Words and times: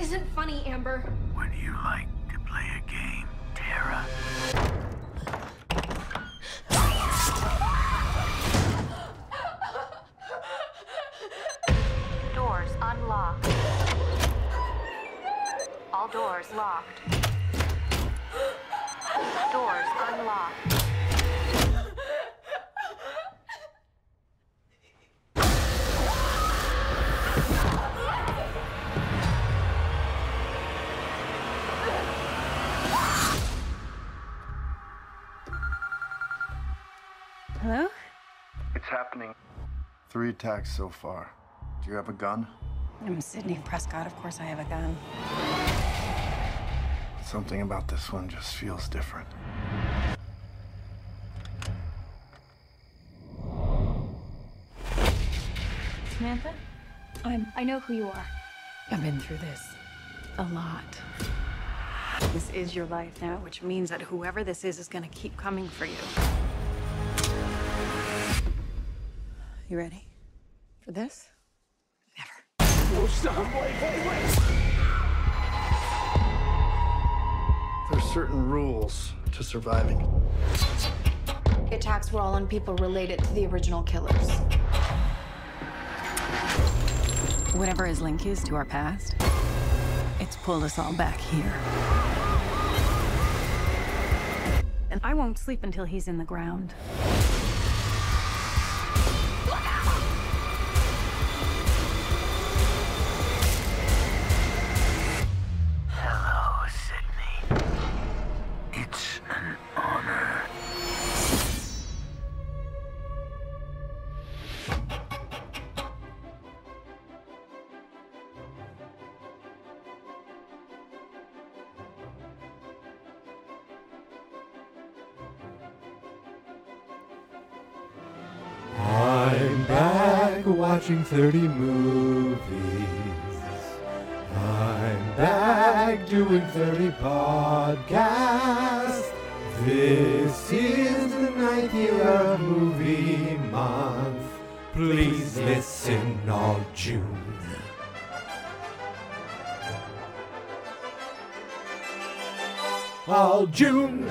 Isn't 0.00 0.24
funny, 0.34 0.62
Amber. 0.66 1.00
What 1.34 1.50
do 1.50 1.58
you 1.58 1.72
like 1.72 2.06
Hello? 37.62 37.88
It's 38.76 38.84
happening. 38.84 39.34
Three 40.10 40.30
attacks 40.30 40.70
so 40.76 40.88
far. 40.88 41.32
Do 41.82 41.90
you 41.90 41.96
have 41.96 42.08
a 42.08 42.12
gun? 42.12 42.46
I'm 43.04 43.20
Sidney 43.20 43.58
Prescott. 43.64 44.06
Of 44.06 44.14
course 44.18 44.38
I 44.38 44.44
have 44.44 44.60
a 44.60 44.68
gun. 44.70 44.96
Something 47.24 47.62
about 47.62 47.88
this 47.88 48.12
one 48.12 48.28
just 48.28 48.54
feels 48.54 48.88
different. 48.88 49.26
Samantha? 56.16 56.54
I'm. 57.24 57.48
I 57.56 57.64
know 57.64 57.80
who 57.80 57.94
you 57.94 58.06
are. 58.06 58.26
I've 58.92 59.02
been 59.02 59.18
through 59.18 59.38
this 59.38 59.66
a 60.38 60.44
lot. 60.54 60.96
This 62.32 62.50
is 62.50 62.76
your 62.76 62.86
life 62.86 63.20
now, 63.20 63.38
which 63.38 63.64
means 63.64 63.90
that 63.90 64.00
whoever 64.00 64.44
this 64.44 64.64
is 64.64 64.78
is 64.78 64.86
gonna 64.86 65.08
keep 65.08 65.36
coming 65.36 65.66
for 65.66 65.86
you. 65.86 66.47
You 69.70 69.76
ready 69.76 70.08
for 70.80 70.92
this? 70.92 71.28
Never. 72.16 72.30
There's 77.90 78.04
certain 78.04 78.48
rules 78.48 79.12
to 79.32 79.44
surviving. 79.44 79.98
The 81.68 81.76
attacks 81.76 82.10
were 82.10 82.20
all 82.20 82.32
on 82.32 82.46
people 82.46 82.76
related 82.76 83.22
to 83.22 83.34
the 83.34 83.44
original 83.44 83.82
killers. 83.82 84.30
Whatever 87.54 87.84
his 87.84 88.00
link 88.00 88.24
is 88.24 88.42
to 88.44 88.54
our 88.54 88.64
past, 88.64 89.16
it's 90.18 90.36
pulled 90.36 90.64
us 90.64 90.78
all 90.78 90.94
back 90.94 91.20
here. 91.20 91.52
And 94.90 94.98
I 95.04 95.12
won't 95.12 95.36
sleep 95.36 95.62
until 95.62 95.84
he's 95.84 96.08
in 96.08 96.16
the 96.16 96.24
ground. 96.24 96.72
30 131.08 131.48
movies. 131.48 132.38
I'm 134.36 135.16
back 135.16 136.06
doing 136.06 136.42
30 136.48 136.90
podcasts. 137.00 139.10
This 139.64 140.52
is 140.52 141.10
the 141.10 141.30
ninth 141.30 141.72
year 141.72 142.02
of 142.02 142.40
movie 142.40 143.38
month. 143.50 144.22
Please 144.74 145.38
listen 145.38 146.20
all 146.28 146.60
June. 146.74 147.16
All 153.06 153.46
June. 153.46 154.10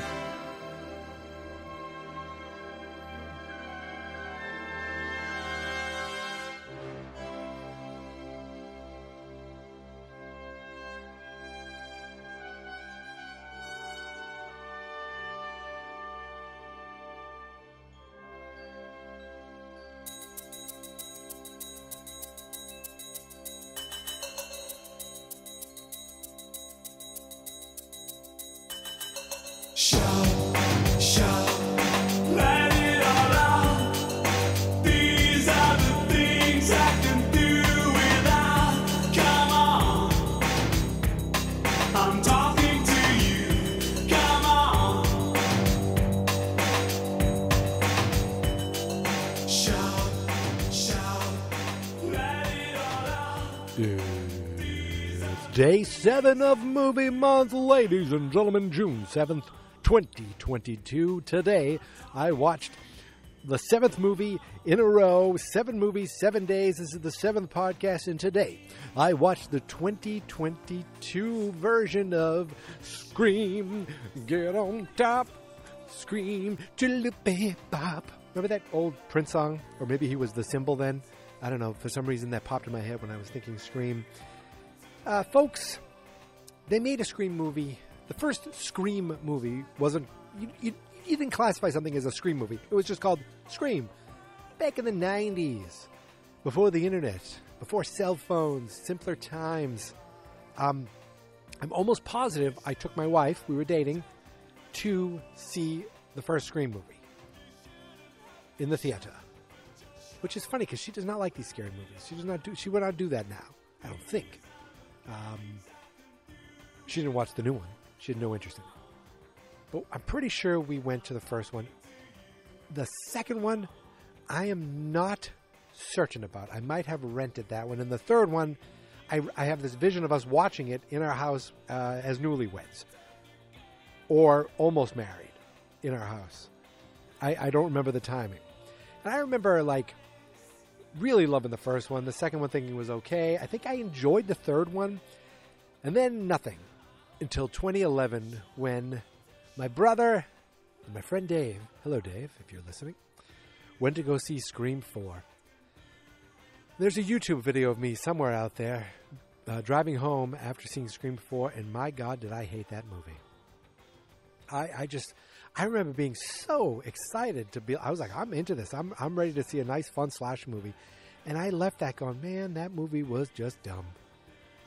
Day 55.57 55.83
seven 55.83 56.39
of 56.43 56.63
movie 56.63 57.09
month, 57.09 57.51
ladies 57.51 58.11
and 58.11 58.31
gentlemen, 58.31 58.71
June 58.71 59.03
7th, 59.09 59.45
2022. 59.81 61.21
Today, 61.21 61.79
I 62.13 62.31
watched 62.31 62.73
the 63.43 63.57
seventh 63.57 63.97
movie 63.97 64.37
in 64.65 64.79
a 64.79 64.83
row, 64.83 65.35
seven 65.51 65.79
movies, 65.79 66.13
seven 66.19 66.45
days. 66.45 66.75
This 66.77 66.93
is 66.93 67.01
the 67.01 67.11
seventh 67.11 67.49
podcast, 67.49 68.05
and 68.05 68.19
today 68.19 68.59
I 68.95 69.13
watched 69.13 69.49
the 69.49 69.61
2022 69.61 71.51
version 71.53 72.13
of 72.13 72.53
Scream, 72.81 73.87
Get 74.27 74.55
on 74.55 74.87
Top, 74.95 75.27
Scream, 75.87 76.59
Chalupa 76.77 77.55
Bop. 77.71 78.11
Remember 78.35 78.49
that 78.49 78.61
old 78.73 78.93
Prince 79.09 79.31
song? 79.31 79.59
Or 79.79 79.87
maybe 79.87 80.07
he 80.07 80.15
was 80.15 80.33
the 80.33 80.43
symbol 80.43 80.75
then? 80.75 81.01
I 81.41 81.49
don't 81.49 81.59
know. 81.59 81.73
For 81.73 81.89
some 81.89 82.05
reason, 82.05 82.29
that 82.29 82.43
popped 82.43 82.67
in 82.67 82.73
my 82.73 82.79
head 82.79 83.01
when 83.01 83.09
I 83.09 83.17
was 83.17 83.27
thinking 83.27 83.57
Scream. 83.57 84.05
Uh, 85.07 85.23
folks, 85.23 85.79
they 86.67 86.79
made 86.79 86.99
a 86.99 87.05
Scream 87.05 87.31
movie. 87.31 87.79
The 88.09 88.13
first 88.13 88.53
Scream 88.53 89.17
movie 89.23 89.63
wasn't. 89.79 90.05
You, 90.37 90.49
you, 90.59 90.73
you 91.05 91.15
didn't 91.15 91.31
classify 91.31 91.69
something 91.69 91.95
as 91.95 92.05
a 92.05 92.11
Scream 92.11 92.37
movie. 92.37 92.59
It 92.69 92.75
was 92.75 92.85
just 92.85 92.99
called 92.99 93.21
Scream. 93.47 93.87
Back 94.59 94.79
in 94.79 94.83
the 94.83 94.91
90s, 94.91 95.87
before 96.43 96.71
the 96.71 96.85
internet, 96.85 97.21
before 97.59 97.85
cell 97.85 98.15
phones, 98.15 98.73
simpler 98.73 99.15
times. 99.15 99.93
Um, 100.57 100.87
I'm 101.61 101.71
almost 101.71 102.03
positive 102.03 102.59
I 102.65 102.73
took 102.73 102.95
my 102.97 103.07
wife, 103.07 103.45
we 103.47 103.55
were 103.55 103.63
dating, 103.63 104.03
to 104.73 105.21
see 105.35 105.85
the 106.15 106.21
first 106.21 106.47
Scream 106.47 106.71
movie 106.71 106.99
in 108.59 108.69
the 108.69 108.77
theater. 108.77 109.13
Which 110.19 110.35
is 110.35 110.45
funny 110.45 110.65
because 110.65 110.81
she 110.81 110.91
does 110.91 111.05
not 111.05 111.17
like 111.17 111.33
these 111.33 111.47
scary 111.47 111.69
movies. 111.69 112.05
She 112.09 112.15
does 112.15 112.25
not 112.25 112.43
do. 112.43 112.55
She 112.55 112.67
would 112.67 112.81
not 112.81 112.97
do 112.97 113.07
that 113.07 113.29
now. 113.29 113.45
I 113.85 113.87
don't 113.87 114.03
think. 114.03 114.41
Um, 115.07 115.39
she 116.85 117.01
didn't 117.01 117.13
watch 117.13 117.33
the 117.33 117.43
new 117.43 117.53
one. 117.53 117.67
She 117.99 118.11
had 118.11 118.21
no 118.21 118.33
interest 118.33 118.57
in 118.57 118.63
it. 118.63 118.69
But 119.71 119.85
I'm 119.91 120.01
pretty 120.01 120.29
sure 120.29 120.59
we 120.59 120.79
went 120.79 121.03
to 121.05 121.13
the 121.13 121.19
first 121.19 121.53
one. 121.53 121.67
The 122.73 122.85
second 123.09 123.41
one, 123.41 123.67
I 124.29 124.45
am 124.45 124.91
not 124.91 125.29
certain 125.73 126.23
about. 126.23 126.49
I 126.53 126.59
might 126.59 126.85
have 126.85 127.03
rented 127.03 127.49
that 127.49 127.67
one. 127.67 127.79
And 127.79 127.91
the 127.91 127.97
third 127.97 128.31
one, 128.31 128.57
I, 129.11 129.21
I 129.35 129.45
have 129.45 129.61
this 129.61 129.75
vision 129.75 130.03
of 130.03 130.11
us 130.11 130.25
watching 130.25 130.69
it 130.69 130.81
in 130.89 131.01
our 131.01 131.13
house 131.13 131.51
uh, 131.69 132.01
as 132.03 132.19
newlyweds 132.19 132.85
or 134.09 134.49
almost 134.57 134.95
married 134.95 135.31
in 135.83 135.93
our 135.93 136.05
house. 136.05 136.49
I, 137.21 137.35
I 137.39 137.49
don't 137.49 137.65
remember 137.65 137.91
the 137.91 137.99
timing. 137.99 138.39
And 139.03 139.13
I 139.13 139.17
remember, 139.17 139.63
like, 139.63 139.93
really 140.99 141.27
loving 141.27 141.51
the 141.51 141.57
first 141.57 141.89
one. 141.89 142.05
The 142.05 142.11
second 142.11 142.39
one 142.39 142.49
thinking 142.49 142.75
was 142.75 142.89
okay. 142.89 143.37
I 143.37 143.45
think 143.45 143.65
I 143.65 143.75
enjoyed 143.75 144.27
the 144.27 144.35
third 144.35 144.71
one. 144.71 144.99
And 145.83 145.95
then 145.95 146.27
nothing 146.27 146.57
until 147.21 147.47
2011 147.47 148.41
when 148.55 149.01
my 149.55 149.67
brother 149.67 150.25
and 150.85 150.93
my 150.93 151.01
friend 151.01 151.27
Dave, 151.27 151.59
hello 151.83 151.99
Dave, 151.99 152.31
if 152.39 152.51
you're 152.51 152.63
listening, 152.65 152.95
went 153.79 153.95
to 153.95 154.03
go 154.03 154.17
see 154.17 154.39
Scream 154.39 154.81
4. 154.81 155.23
There's 156.79 156.97
a 156.97 157.03
YouTube 157.03 157.41
video 157.41 157.71
of 157.71 157.79
me 157.79 157.95
somewhere 157.95 158.33
out 158.33 158.55
there 158.55 158.87
uh, 159.47 159.61
driving 159.61 159.95
home 159.95 160.37
after 160.39 160.67
seeing 160.67 160.89
Scream 160.89 161.17
4, 161.17 161.51
and 161.55 161.71
my 161.71 161.91
God, 161.91 162.19
did 162.19 162.31
I 162.31 162.43
hate 162.43 162.69
that 162.69 162.85
movie. 162.85 163.17
I, 164.51 164.69
I 164.83 164.85
just, 164.85 165.13
I 165.57 165.63
remember 165.63 165.93
being 165.93 166.15
so 166.15 166.83
excited 166.85 167.51
to 167.53 167.61
be, 167.61 167.75
I 167.75 167.89
was 167.89 167.99
like, 167.99 168.15
I'm 168.15 168.31
into 168.31 168.53
this. 168.53 168.73
I'm, 168.73 168.93
I'm 168.99 169.17
ready 169.17 169.33
to 169.33 169.43
see 169.43 169.59
a 169.59 169.65
nice, 169.65 169.89
fun 169.89 170.11
slash 170.11 170.45
movie. 170.45 170.73
And 171.25 171.37
I 171.37 171.49
left 171.49 171.79
that 171.79 171.95
going, 171.95 172.21
man, 172.21 172.53
that 172.53 172.71
movie 172.71 173.01
was 173.01 173.27
just 173.29 173.61
dumb. 173.63 173.85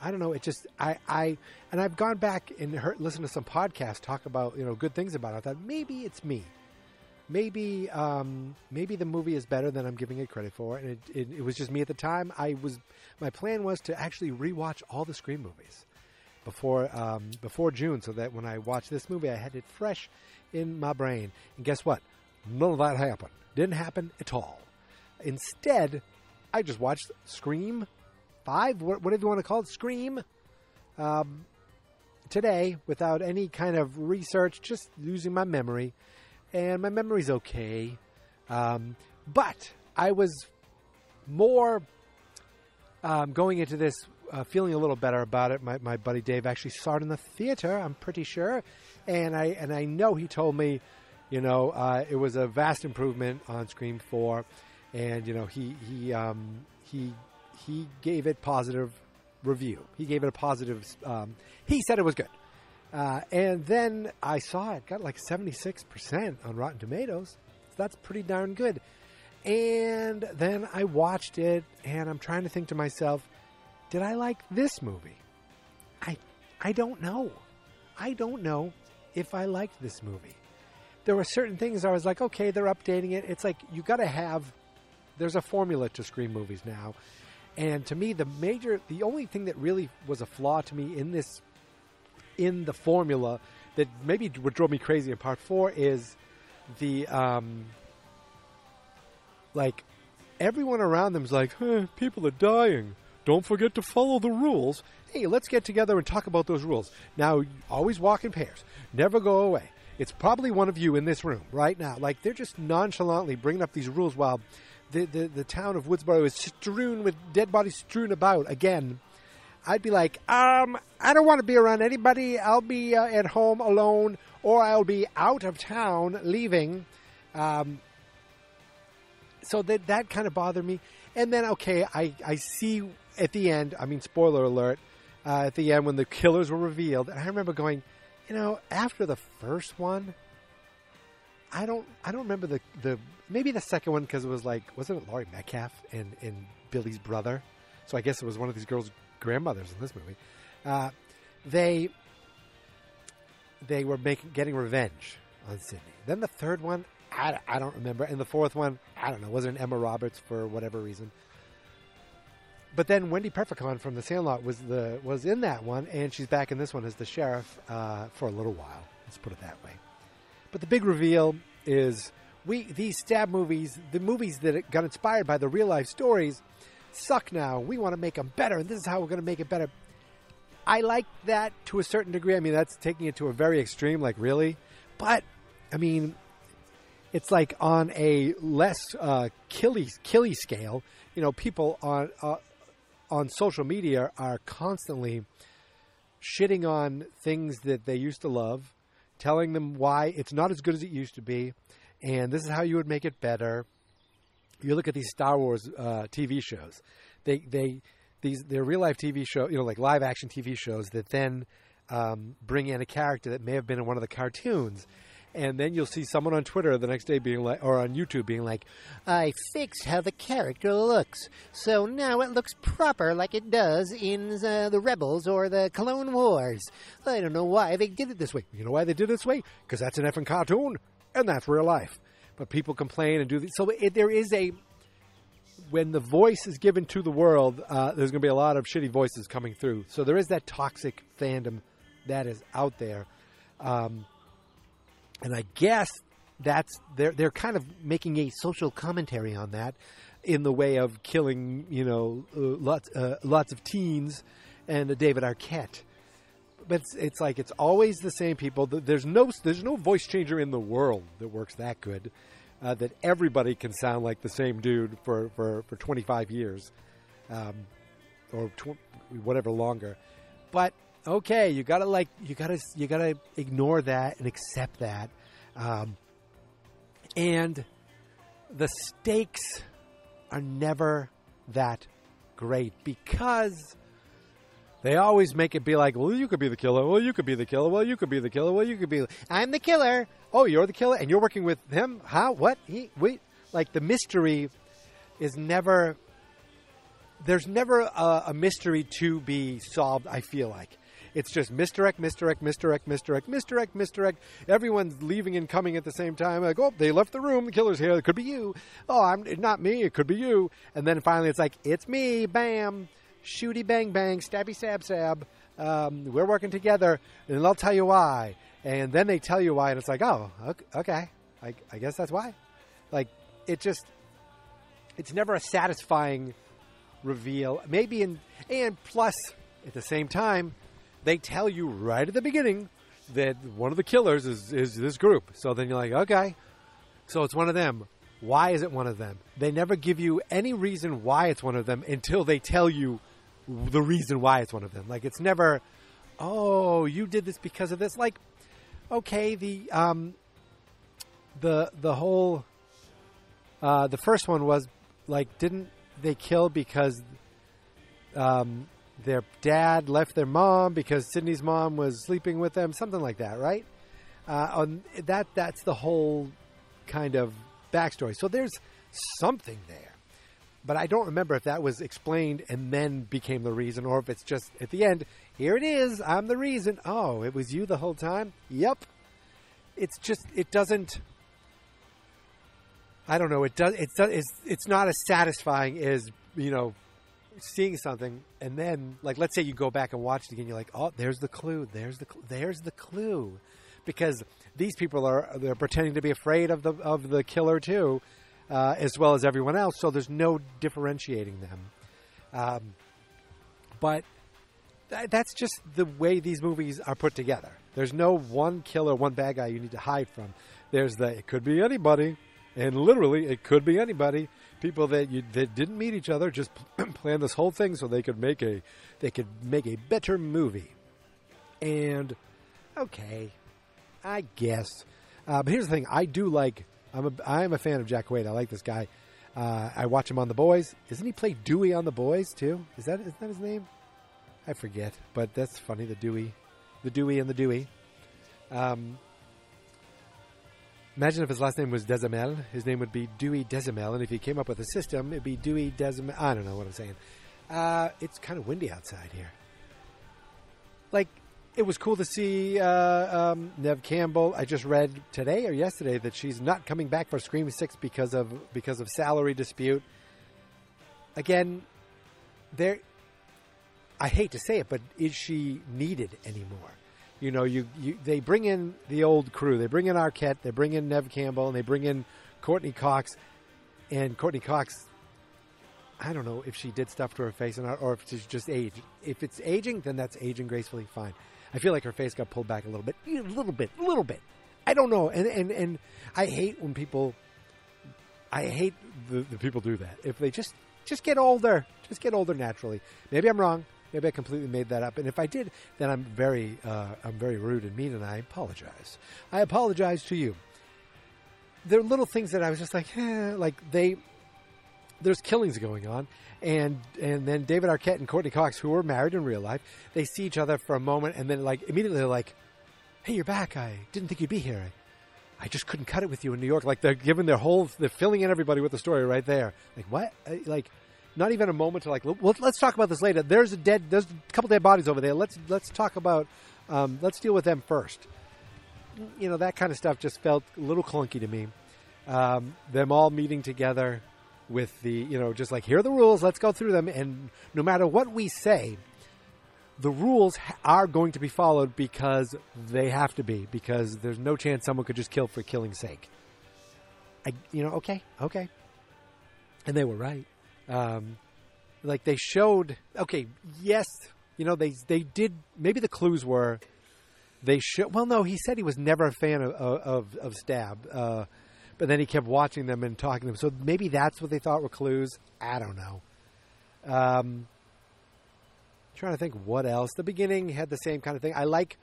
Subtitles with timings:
[0.01, 0.33] I don't know.
[0.33, 1.37] It just I I
[1.71, 4.95] and I've gone back and heard listened to some podcasts talk about you know good
[4.95, 5.37] things about it.
[5.37, 6.43] I thought maybe it's me,
[7.29, 10.99] maybe um, maybe the movie is better than I'm giving it credit for, and it,
[11.13, 12.33] it, it was just me at the time.
[12.37, 12.79] I was
[13.19, 15.85] my plan was to actually rewatch all the Scream movies
[16.45, 20.09] before um, before June, so that when I watched this movie, I had it fresh
[20.53, 21.31] in my brain.
[21.57, 22.01] And guess what?
[22.49, 23.31] None of that happened.
[23.55, 24.59] Didn't happen at all.
[25.23, 26.01] Instead,
[26.53, 27.87] I just watched Scream
[28.43, 30.19] Five, whatever you want to call it, Scream,
[30.97, 31.45] um,
[32.29, 35.93] today without any kind of research, just using my memory.
[36.51, 37.97] And my memory's okay.
[38.49, 38.95] Um,
[39.31, 40.47] but I was
[41.27, 41.83] more
[43.03, 43.93] um, going into this
[44.31, 45.61] uh, feeling a little better about it.
[45.61, 48.63] My, my buddy Dave actually saw it in the theater, I'm pretty sure.
[49.07, 50.81] And I, and I know he told me,
[51.29, 54.45] you know, uh, it was a vast improvement on Scream 4.
[54.93, 57.13] And, you know, he, he, um, he
[57.65, 58.91] he gave it positive
[59.43, 59.79] review.
[59.97, 60.85] He gave it a positive.
[61.05, 61.35] Um,
[61.65, 62.27] he said it was good.
[62.93, 67.29] Uh, and then I saw it got like seventy six percent on Rotten Tomatoes.
[67.69, 68.81] So that's pretty darn good.
[69.45, 73.27] And then I watched it, and I'm trying to think to myself,
[73.91, 75.17] did I like this movie?
[76.01, 76.17] I
[76.59, 77.31] I don't know.
[77.99, 78.73] I don't know
[79.13, 80.35] if I liked this movie.
[81.05, 83.25] There were certain things I was like, okay, they're updating it.
[83.27, 84.51] It's like you got to have.
[85.19, 86.95] There's a formula to Scream movies now,
[87.57, 90.97] and to me, the major, the only thing that really was a flaw to me
[90.97, 91.41] in this,
[92.37, 93.39] in the formula,
[93.75, 96.15] that maybe would drove me crazy in part four is
[96.79, 97.65] the, um,
[99.53, 99.83] like,
[100.39, 102.95] everyone around them's like, huh, people are dying.
[103.25, 104.83] Don't forget to follow the rules.
[105.11, 106.91] Hey, let's get together and talk about those rules.
[107.17, 108.63] Now, always walk in pairs.
[108.93, 109.69] Never go away.
[109.99, 111.97] It's probably one of you in this room right now.
[111.99, 114.39] Like, they're just nonchalantly bringing up these rules while
[114.91, 118.99] the, the, the town of Woodsboro is strewn with dead bodies strewn about again,
[119.65, 122.39] I'd be like, um, I don't want to be around anybody.
[122.39, 126.85] I'll be uh, at home alone, or I'll be out of town leaving.
[127.35, 127.79] Um,
[129.43, 130.79] so that that kind of bothered me.
[131.15, 132.83] And then, okay, I, I see
[133.21, 134.79] at the end, I mean, spoiler alert,
[135.25, 137.83] uh, at the end when the killers were revealed, and I remember going,
[138.27, 140.13] you know, after the first one,
[141.53, 142.97] I don't I don't remember the the
[143.29, 146.97] maybe the second one because it was like wasn't it Laurie Metcalf and and Billy's
[146.97, 147.43] brother,
[147.85, 148.89] so I guess it was one of these girls'
[149.19, 150.15] grandmothers in this movie.
[150.65, 150.89] Uh,
[151.45, 151.89] they
[153.67, 155.17] they were making getting revenge
[155.49, 155.81] on Sidney.
[156.05, 159.29] Then the third one, I, I don't remember, and the fourth one, I don't know,
[159.29, 161.11] was it Emma Roberts for whatever reason.
[162.75, 166.27] But then Wendy Peffercorn from The Sandlot was the was in that one, and she's
[166.27, 168.83] back in this one as the sheriff uh, for a little while.
[169.05, 169.71] Let's put it that way.
[170.51, 171.35] But the big reveal
[171.65, 172.11] is
[172.45, 176.41] we these stab movies, the movies that got inspired by the real life stories,
[176.93, 177.59] suck now.
[177.59, 179.49] We want to make them better, and this is how we're going to make it
[179.49, 179.69] better.
[180.65, 182.35] I like that to a certain degree.
[182.35, 184.55] I mean, that's taking it to a very extreme, like really.
[184.97, 185.23] But
[185.73, 186.15] I mean,
[187.11, 190.83] it's like on a less uh, killy killy scale.
[191.15, 192.35] You know, people on uh,
[193.11, 195.23] on social media are constantly
[196.21, 198.73] shitting on things that they used to love,
[199.19, 201.53] telling them why it's not as good as it used to be,
[202.01, 203.65] and this is how you would make it better.
[204.61, 206.81] You look at these Star Wars uh, TV shows;
[207.25, 207.81] they they
[208.21, 211.45] these they're real life TV show, you know, like live action TV shows that then
[211.89, 214.87] um, bring in a character that may have been in one of the cartoons.
[215.33, 218.25] And then you'll see someone on Twitter the next day being like, or on YouTube
[218.25, 218.65] being like,
[219.07, 221.29] I fixed how the character looks.
[221.53, 226.11] So now it looks proper like it does in uh, the Rebels or the Clone
[226.11, 226.61] Wars.
[227.05, 228.43] I don't know why they did it this way.
[228.53, 229.41] You know why they did it this way?
[229.65, 230.77] Because that's an effing cartoon
[231.15, 231.97] and that's real life.
[232.35, 233.51] But people complain and do this.
[233.55, 234.51] So it, there is a,
[235.69, 238.57] when the voice is given to the world, uh, there's going to be a lot
[238.57, 239.85] of shitty voices coming through.
[239.87, 241.61] So there is that toxic fandom
[242.07, 243.05] that is out there.
[243.59, 244.05] Um,
[245.21, 245.89] and I guess
[246.39, 249.75] that's they're they're kind of making a social commentary on that
[250.23, 254.23] in the way of killing you know uh, lots uh, lots of teens
[254.67, 255.81] and David Arquette.
[256.67, 258.67] But it's, it's like it's always the same people.
[258.67, 262.11] There's no there's no voice changer in the world that works that good.
[262.63, 266.71] Uh, that everybody can sound like the same dude for, for, for 25 years
[267.31, 267.55] um,
[268.31, 268.77] or tw-
[269.23, 269.97] whatever longer.
[270.51, 270.71] But
[271.05, 275.09] okay, you gotta like you gotta you gotta ignore that and accept that,
[275.55, 275.97] um,
[277.15, 277.63] and
[278.55, 279.63] the stakes
[280.31, 281.09] are never
[281.49, 281.87] that
[282.35, 283.75] great because
[284.83, 286.85] they always make it be like, well, you could be the killer.
[286.85, 287.69] Well, you could be the killer.
[287.69, 288.51] Well, you could be the killer.
[288.51, 289.05] Well, you could be.
[289.29, 290.07] I'm the killer.
[290.33, 292.01] Oh, you're the killer, and you're working with him.
[292.03, 292.31] How?
[292.31, 292.57] What?
[292.67, 292.89] He?
[292.97, 293.21] Wait.
[293.53, 294.49] Like the mystery
[295.19, 295.97] is never.
[297.25, 300.07] There's never a, a mystery to be solved.
[300.07, 300.77] I feel like
[301.13, 304.19] it's just misdirect, misdirect, misdirect, misdirect, misdirect, misdirect.
[304.47, 306.43] Everyone's leaving and coming at the same time.
[306.43, 307.45] Like, oh, they left the room.
[307.45, 307.91] The killer's here.
[307.91, 308.55] It could be you.
[308.87, 309.83] Oh, I'm not me.
[309.83, 310.51] It could be you.
[310.75, 312.25] And then finally, it's like, it's me.
[312.25, 312.87] Bam
[313.23, 315.25] shooty bang bang, stabby stab sab.
[315.57, 318.35] Um, we're working together, and they'll tell you why.
[318.63, 321.09] And then they tell you why, and it's like, oh, ok- okay,
[321.41, 322.33] I, I guess that's why.
[322.91, 323.07] Like,
[323.47, 323.85] it just,
[324.97, 326.33] it's never a satisfying
[327.03, 327.61] reveal.
[327.67, 329.15] Maybe in, and plus,
[329.65, 330.53] at the same time,
[331.03, 332.69] they tell you right at the beginning
[333.13, 335.31] that one of the killers is, is this group.
[335.33, 336.35] So then you're like, okay,
[337.07, 337.87] so it's one of them.
[338.21, 339.17] Why is it one of them?
[339.37, 342.99] They never give you any reason why it's one of them until they tell you
[343.47, 344.85] the reason why it's one of them.
[344.87, 345.61] Like it's never,
[346.19, 347.97] oh, you did this because of this.
[347.97, 348.19] Like,
[348.91, 350.13] okay, the um,
[351.39, 352.45] the the whole
[353.61, 354.67] uh, the first one was
[355.07, 355.69] like, didn't
[356.01, 357.01] they kill because
[358.15, 358.67] um,
[359.03, 363.39] their dad left their mom because Sidney's mom was sleeping with them, something like that,
[363.39, 363.65] right?
[364.27, 366.29] Uh, on that that's the whole
[366.87, 367.33] kind of
[367.73, 368.15] backstory.
[368.15, 368.51] So there's
[369.19, 369.91] something there.
[370.63, 374.09] But I don't remember if that was explained and then became the reason, or if
[374.09, 375.05] it's just at the end,
[375.37, 376.79] here it is, I'm the reason.
[376.85, 378.33] Oh, it was you the whole time?
[378.49, 378.85] Yep.
[379.75, 381.01] It's just, it doesn't.
[383.07, 383.43] I don't know.
[383.43, 383.73] It does.
[383.73, 386.73] It's it's it's not as satisfying as you know
[387.39, 390.47] seeing something and then like let's say you go back and watch it again.
[390.47, 391.67] You're like, oh, there's the clue.
[391.71, 393.39] There's the cl- there's the clue,
[393.85, 394.23] because
[394.55, 398.01] these people are they're pretending to be afraid of the of the killer too,
[398.49, 399.75] uh, as well as everyone else.
[399.79, 401.59] So there's no differentiating them.
[402.33, 402.73] Um,
[403.79, 404.03] but
[404.89, 407.51] th- that's just the way these movies are put together.
[407.75, 410.33] There's no one killer, one bad guy you need to hide from.
[410.71, 412.17] There's the it could be anybody,
[412.55, 414.29] and literally it could be anybody.
[414.61, 416.51] People that you that didn't meet each other just
[416.93, 418.61] plan this whole thing so they could make a
[418.99, 420.71] they could make a better movie.
[421.61, 422.15] And
[422.77, 423.31] okay,
[424.03, 424.67] I guess.
[425.27, 426.65] Uh, but here's the thing: I do like.
[426.93, 428.27] I'm a I'm a fan of Jack Quaid.
[428.27, 428.87] I like this guy.
[429.35, 430.75] Uh, I watch him on The Boys.
[430.89, 432.65] Isn't he play Dewey on The Boys too?
[432.77, 433.67] Is that is that his name?
[434.47, 435.85] I forget, but that's funny.
[435.85, 436.33] The Dewey,
[436.83, 437.67] the Dewey and the Dewey.
[438.49, 438.97] Um,
[440.95, 442.35] imagine if his last name was Decimal.
[442.51, 445.23] His name would be Dewey Decimal, and if he came up with a system, it'd
[445.23, 446.15] be Dewey Decimal.
[446.19, 446.95] I don't know what I'm saying.
[447.49, 449.31] Uh, it's kind of windy outside here.
[450.91, 451.07] Like
[451.55, 454.33] it was cool to see uh, um, Neve Campbell.
[454.35, 458.13] I just read today or yesterday that she's not coming back for Scream Six because
[458.13, 459.83] of because of salary dispute.
[461.15, 461.63] Again,
[462.55, 462.79] there.
[463.99, 466.71] I hate to say it, but is she needed anymore?
[467.21, 469.59] You know, you, you they bring in the old crew.
[469.59, 470.37] They bring in Arquette.
[470.41, 472.03] They bring in Neve Campbell, and they bring in
[472.41, 473.15] Courteney Cox.
[473.91, 474.87] And Courteney Cox,
[475.99, 478.25] I don't know if she did stuff to her face or not, or if she's
[478.25, 478.81] just aged.
[479.03, 480.87] If it's aging, then that's aging gracefully.
[480.95, 481.13] Fine.
[481.53, 483.83] I feel like her face got pulled back a little bit, a little bit, a
[483.83, 484.21] little bit.
[484.65, 485.79] I don't know, and and and
[486.15, 487.13] I hate when people.
[488.33, 488.73] I hate
[489.09, 489.97] the, the people do that.
[490.03, 492.81] If they just just get older, just get older naturally.
[493.11, 493.65] Maybe I'm wrong.
[493.93, 494.97] Maybe I completely made that up.
[494.97, 498.17] And if I did, then I'm very uh, I'm very rude and mean, and I
[498.17, 498.97] apologize.
[499.31, 500.35] I apologize to you.
[501.65, 503.97] There are little things that I was just like, eh, like they
[505.01, 506.07] there's killings going on,
[506.41, 509.61] and and then David Arquette and Courteney Cox, who were married in real life,
[509.93, 512.33] they see each other for a moment, and then like immediately they're like,
[513.03, 513.57] "Hey, you're back!
[513.57, 514.63] I didn't think you'd be here.
[515.39, 517.37] I, I just couldn't cut it with you in New York." Like they're giving their
[517.37, 519.53] whole, they're filling in everybody with the story right there.
[519.75, 520.13] Like what?
[520.25, 520.69] Uh, Like
[521.15, 522.03] not even a moment to like.
[522.05, 523.21] Well, let's talk about this later.
[523.23, 525.13] There's a dead, there's a couple dead bodies over there.
[525.13, 526.27] Let's let's talk about,
[526.69, 528.07] um, let's deal with them first.
[529.19, 531.47] You know that kind of stuff just felt a little clunky to me.
[532.07, 534.01] Um, them all meeting together
[534.51, 537.29] with the you know just like here are the rules let's go through them and
[537.53, 538.77] no matter what we say
[539.79, 542.35] the rules are going to be followed because
[542.67, 546.09] they have to be because there's no chance someone could just kill for killing's sake
[547.25, 548.49] I, you know okay okay
[549.65, 550.25] and they were right
[550.71, 551.17] um,
[551.83, 553.27] like they showed okay
[553.61, 553.85] yes
[554.37, 556.59] you know they they did maybe the clues were
[557.43, 560.87] they should well no he said he was never a fan of of, of stab
[560.91, 561.25] uh,
[561.81, 563.35] but then he kept watching them and talking to them.
[563.35, 565.17] So maybe that's what they thought were clues.
[565.41, 566.01] I don't know.
[566.85, 567.47] Um,
[568.93, 569.89] trying to think what else.
[569.97, 571.33] The beginning had the same kind of thing.
[571.35, 571.79] I like,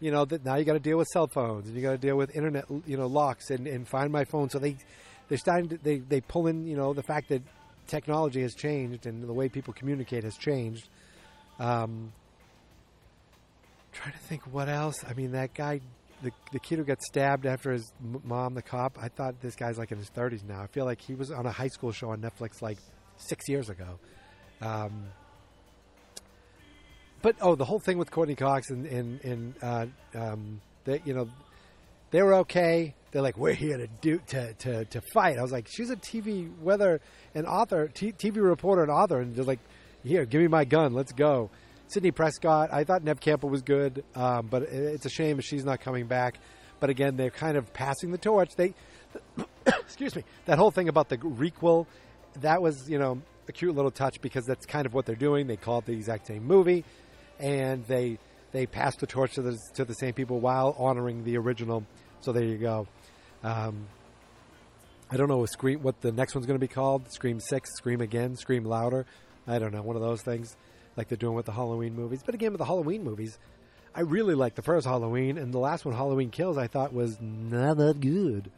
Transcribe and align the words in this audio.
you 0.00 0.10
know, 0.10 0.24
that 0.24 0.46
now 0.46 0.56
you 0.56 0.64
got 0.64 0.72
to 0.72 0.78
deal 0.78 0.96
with 0.96 1.08
cell 1.08 1.26
phones 1.26 1.66
and 1.66 1.76
you 1.76 1.82
got 1.82 1.90
to 1.90 1.98
deal 1.98 2.16
with 2.16 2.34
internet, 2.34 2.64
you 2.86 2.96
know, 2.96 3.06
locks 3.06 3.50
and, 3.50 3.66
and 3.66 3.86
find 3.86 4.10
my 4.10 4.24
phone. 4.24 4.48
So 4.48 4.58
they 4.58 4.78
they're 5.28 5.36
starting 5.36 5.68
to 5.68 5.76
they 5.76 5.98
they 5.98 6.22
pull 6.22 6.46
in, 6.46 6.66
you 6.66 6.78
know, 6.78 6.94
the 6.94 7.02
fact 7.02 7.28
that 7.28 7.42
technology 7.86 8.42
has 8.42 8.54
changed 8.54 9.06
and 9.06 9.22
the 9.22 9.32
way 9.32 9.48
people 9.48 9.72
communicate 9.74 10.24
has 10.24 10.36
changed. 10.36 10.88
Um, 11.58 12.12
trying 13.92 14.12
to 14.12 14.18
think 14.18 14.42
what 14.52 14.68
else. 14.68 14.96
I 15.08 15.14
mean, 15.14 15.32
that 15.32 15.54
guy, 15.54 15.80
the 16.22 16.32
the 16.52 16.58
kid 16.58 16.78
who 16.78 16.84
got 16.84 17.00
stabbed 17.02 17.46
after 17.46 17.72
his 17.72 17.92
mom, 18.24 18.54
the 18.54 18.62
cop. 18.62 18.98
I 19.00 19.08
thought 19.08 19.40
this 19.40 19.54
guy's 19.54 19.78
like 19.78 19.92
in 19.92 19.98
his 19.98 20.08
thirties 20.08 20.42
now. 20.46 20.60
I 20.60 20.66
feel 20.66 20.84
like 20.84 21.00
he 21.00 21.14
was 21.14 21.30
on 21.30 21.46
a 21.46 21.52
high 21.52 21.68
school 21.68 21.92
show 21.92 22.10
on 22.10 22.20
Netflix 22.20 22.60
like 22.60 22.78
six 23.16 23.48
years 23.48 23.68
ago. 23.70 23.98
Um, 24.60 25.04
but 27.22 27.36
oh, 27.40 27.54
the 27.54 27.64
whole 27.64 27.80
thing 27.80 27.98
with 27.98 28.10
Courteney 28.10 28.34
Cox 28.34 28.70
and 28.70 28.86
and 28.86 29.24
and 29.24 29.54
uh, 29.62 29.86
um, 30.14 30.60
that 30.84 31.06
you 31.06 31.14
know 31.14 31.28
they 32.10 32.22
were 32.22 32.34
okay. 32.34 32.94
They're 33.14 33.22
like, 33.22 33.38
we're 33.38 33.52
here 33.54 33.76
to 33.78 33.86
do 34.00 34.18
to 34.26 34.54
to 34.54 34.84
to 34.86 35.00
fight. 35.12 35.38
I 35.38 35.42
was 35.42 35.52
like, 35.52 35.68
she's 35.70 35.88
a 35.88 35.94
TV 35.94 36.50
weather 36.58 37.00
and 37.32 37.46
author, 37.46 37.86
t- 37.86 38.10
TV 38.10 38.42
reporter 38.42 38.82
and 38.82 38.90
author, 38.90 39.20
and 39.20 39.36
they're 39.36 39.44
like, 39.44 39.60
here, 40.02 40.24
give 40.24 40.40
me 40.40 40.48
my 40.48 40.64
gun, 40.64 40.94
let's 40.94 41.12
go. 41.12 41.48
Sidney 41.86 42.10
Prescott, 42.10 42.72
I 42.72 42.82
thought 42.82 43.04
Neve 43.04 43.20
Campbell 43.20 43.50
was 43.50 43.62
good, 43.62 44.02
um, 44.16 44.48
but 44.50 44.62
it- 44.64 44.72
it's 44.72 45.06
a 45.06 45.10
shame 45.10 45.38
she's 45.40 45.64
not 45.64 45.80
coming 45.80 46.06
back. 46.08 46.38
But 46.80 46.90
again, 46.90 47.16
they're 47.16 47.30
kind 47.30 47.56
of 47.56 47.72
passing 47.72 48.10
the 48.10 48.18
torch. 48.18 48.56
They, 48.56 48.74
excuse 49.66 50.16
me, 50.16 50.24
that 50.46 50.58
whole 50.58 50.72
thing 50.72 50.88
about 50.88 51.08
the 51.08 51.18
requel, 51.18 51.86
that 52.40 52.60
was 52.60 52.90
you 52.90 52.98
know 52.98 53.22
a 53.46 53.52
cute 53.52 53.76
little 53.76 53.92
touch 53.92 54.20
because 54.22 54.44
that's 54.44 54.66
kind 54.66 54.86
of 54.86 54.92
what 54.92 55.06
they're 55.06 55.14
doing. 55.14 55.46
They 55.46 55.56
call 55.56 55.78
it 55.78 55.86
the 55.86 55.92
exact 55.92 56.26
same 56.26 56.44
movie, 56.44 56.84
and 57.38 57.86
they 57.86 58.18
they 58.50 58.66
pass 58.66 58.96
the 58.96 59.06
torch 59.06 59.34
to 59.34 59.42
the 59.42 59.56
to 59.74 59.84
the 59.84 59.94
same 59.94 60.14
people 60.14 60.40
while 60.40 60.74
honoring 60.76 61.22
the 61.22 61.36
original. 61.36 61.84
So 62.22 62.32
there 62.32 62.42
you 62.44 62.56
go. 62.58 62.88
Um, 63.44 63.86
I 65.10 65.16
don't 65.16 65.28
know 65.28 65.38
what 65.38 65.50
Scream 65.50 65.82
what 65.82 66.00
the 66.00 66.10
next 66.10 66.34
one's 66.34 66.46
going 66.46 66.58
to 66.58 66.66
be 66.66 66.72
called. 66.72 67.12
Scream 67.12 67.38
Six, 67.38 67.70
Scream 67.76 68.00
Again, 68.00 68.36
Scream 68.36 68.64
Louder. 68.64 69.06
I 69.46 69.58
don't 69.58 69.72
know, 69.72 69.82
one 69.82 69.94
of 69.94 70.02
those 70.02 70.22
things 70.22 70.56
like 70.96 71.08
they're 71.08 71.18
doing 71.18 71.34
with 71.34 71.46
the 71.46 71.52
Halloween 71.52 71.94
movies. 71.94 72.22
But 72.24 72.34
again, 72.34 72.52
with 72.52 72.58
the 72.58 72.64
Halloween 72.64 73.04
movies, 73.04 73.38
I 73.94 74.00
really 74.00 74.34
like 74.34 74.54
the 74.54 74.62
first 74.62 74.86
Halloween, 74.86 75.36
and 75.36 75.52
the 75.52 75.58
last 75.58 75.84
one, 75.84 75.94
Halloween 75.94 76.30
Kills, 76.30 76.56
I 76.56 76.66
thought 76.66 76.92
was 76.94 77.18
not 77.20 77.76
that 77.76 78.00
good. 78.00 78.50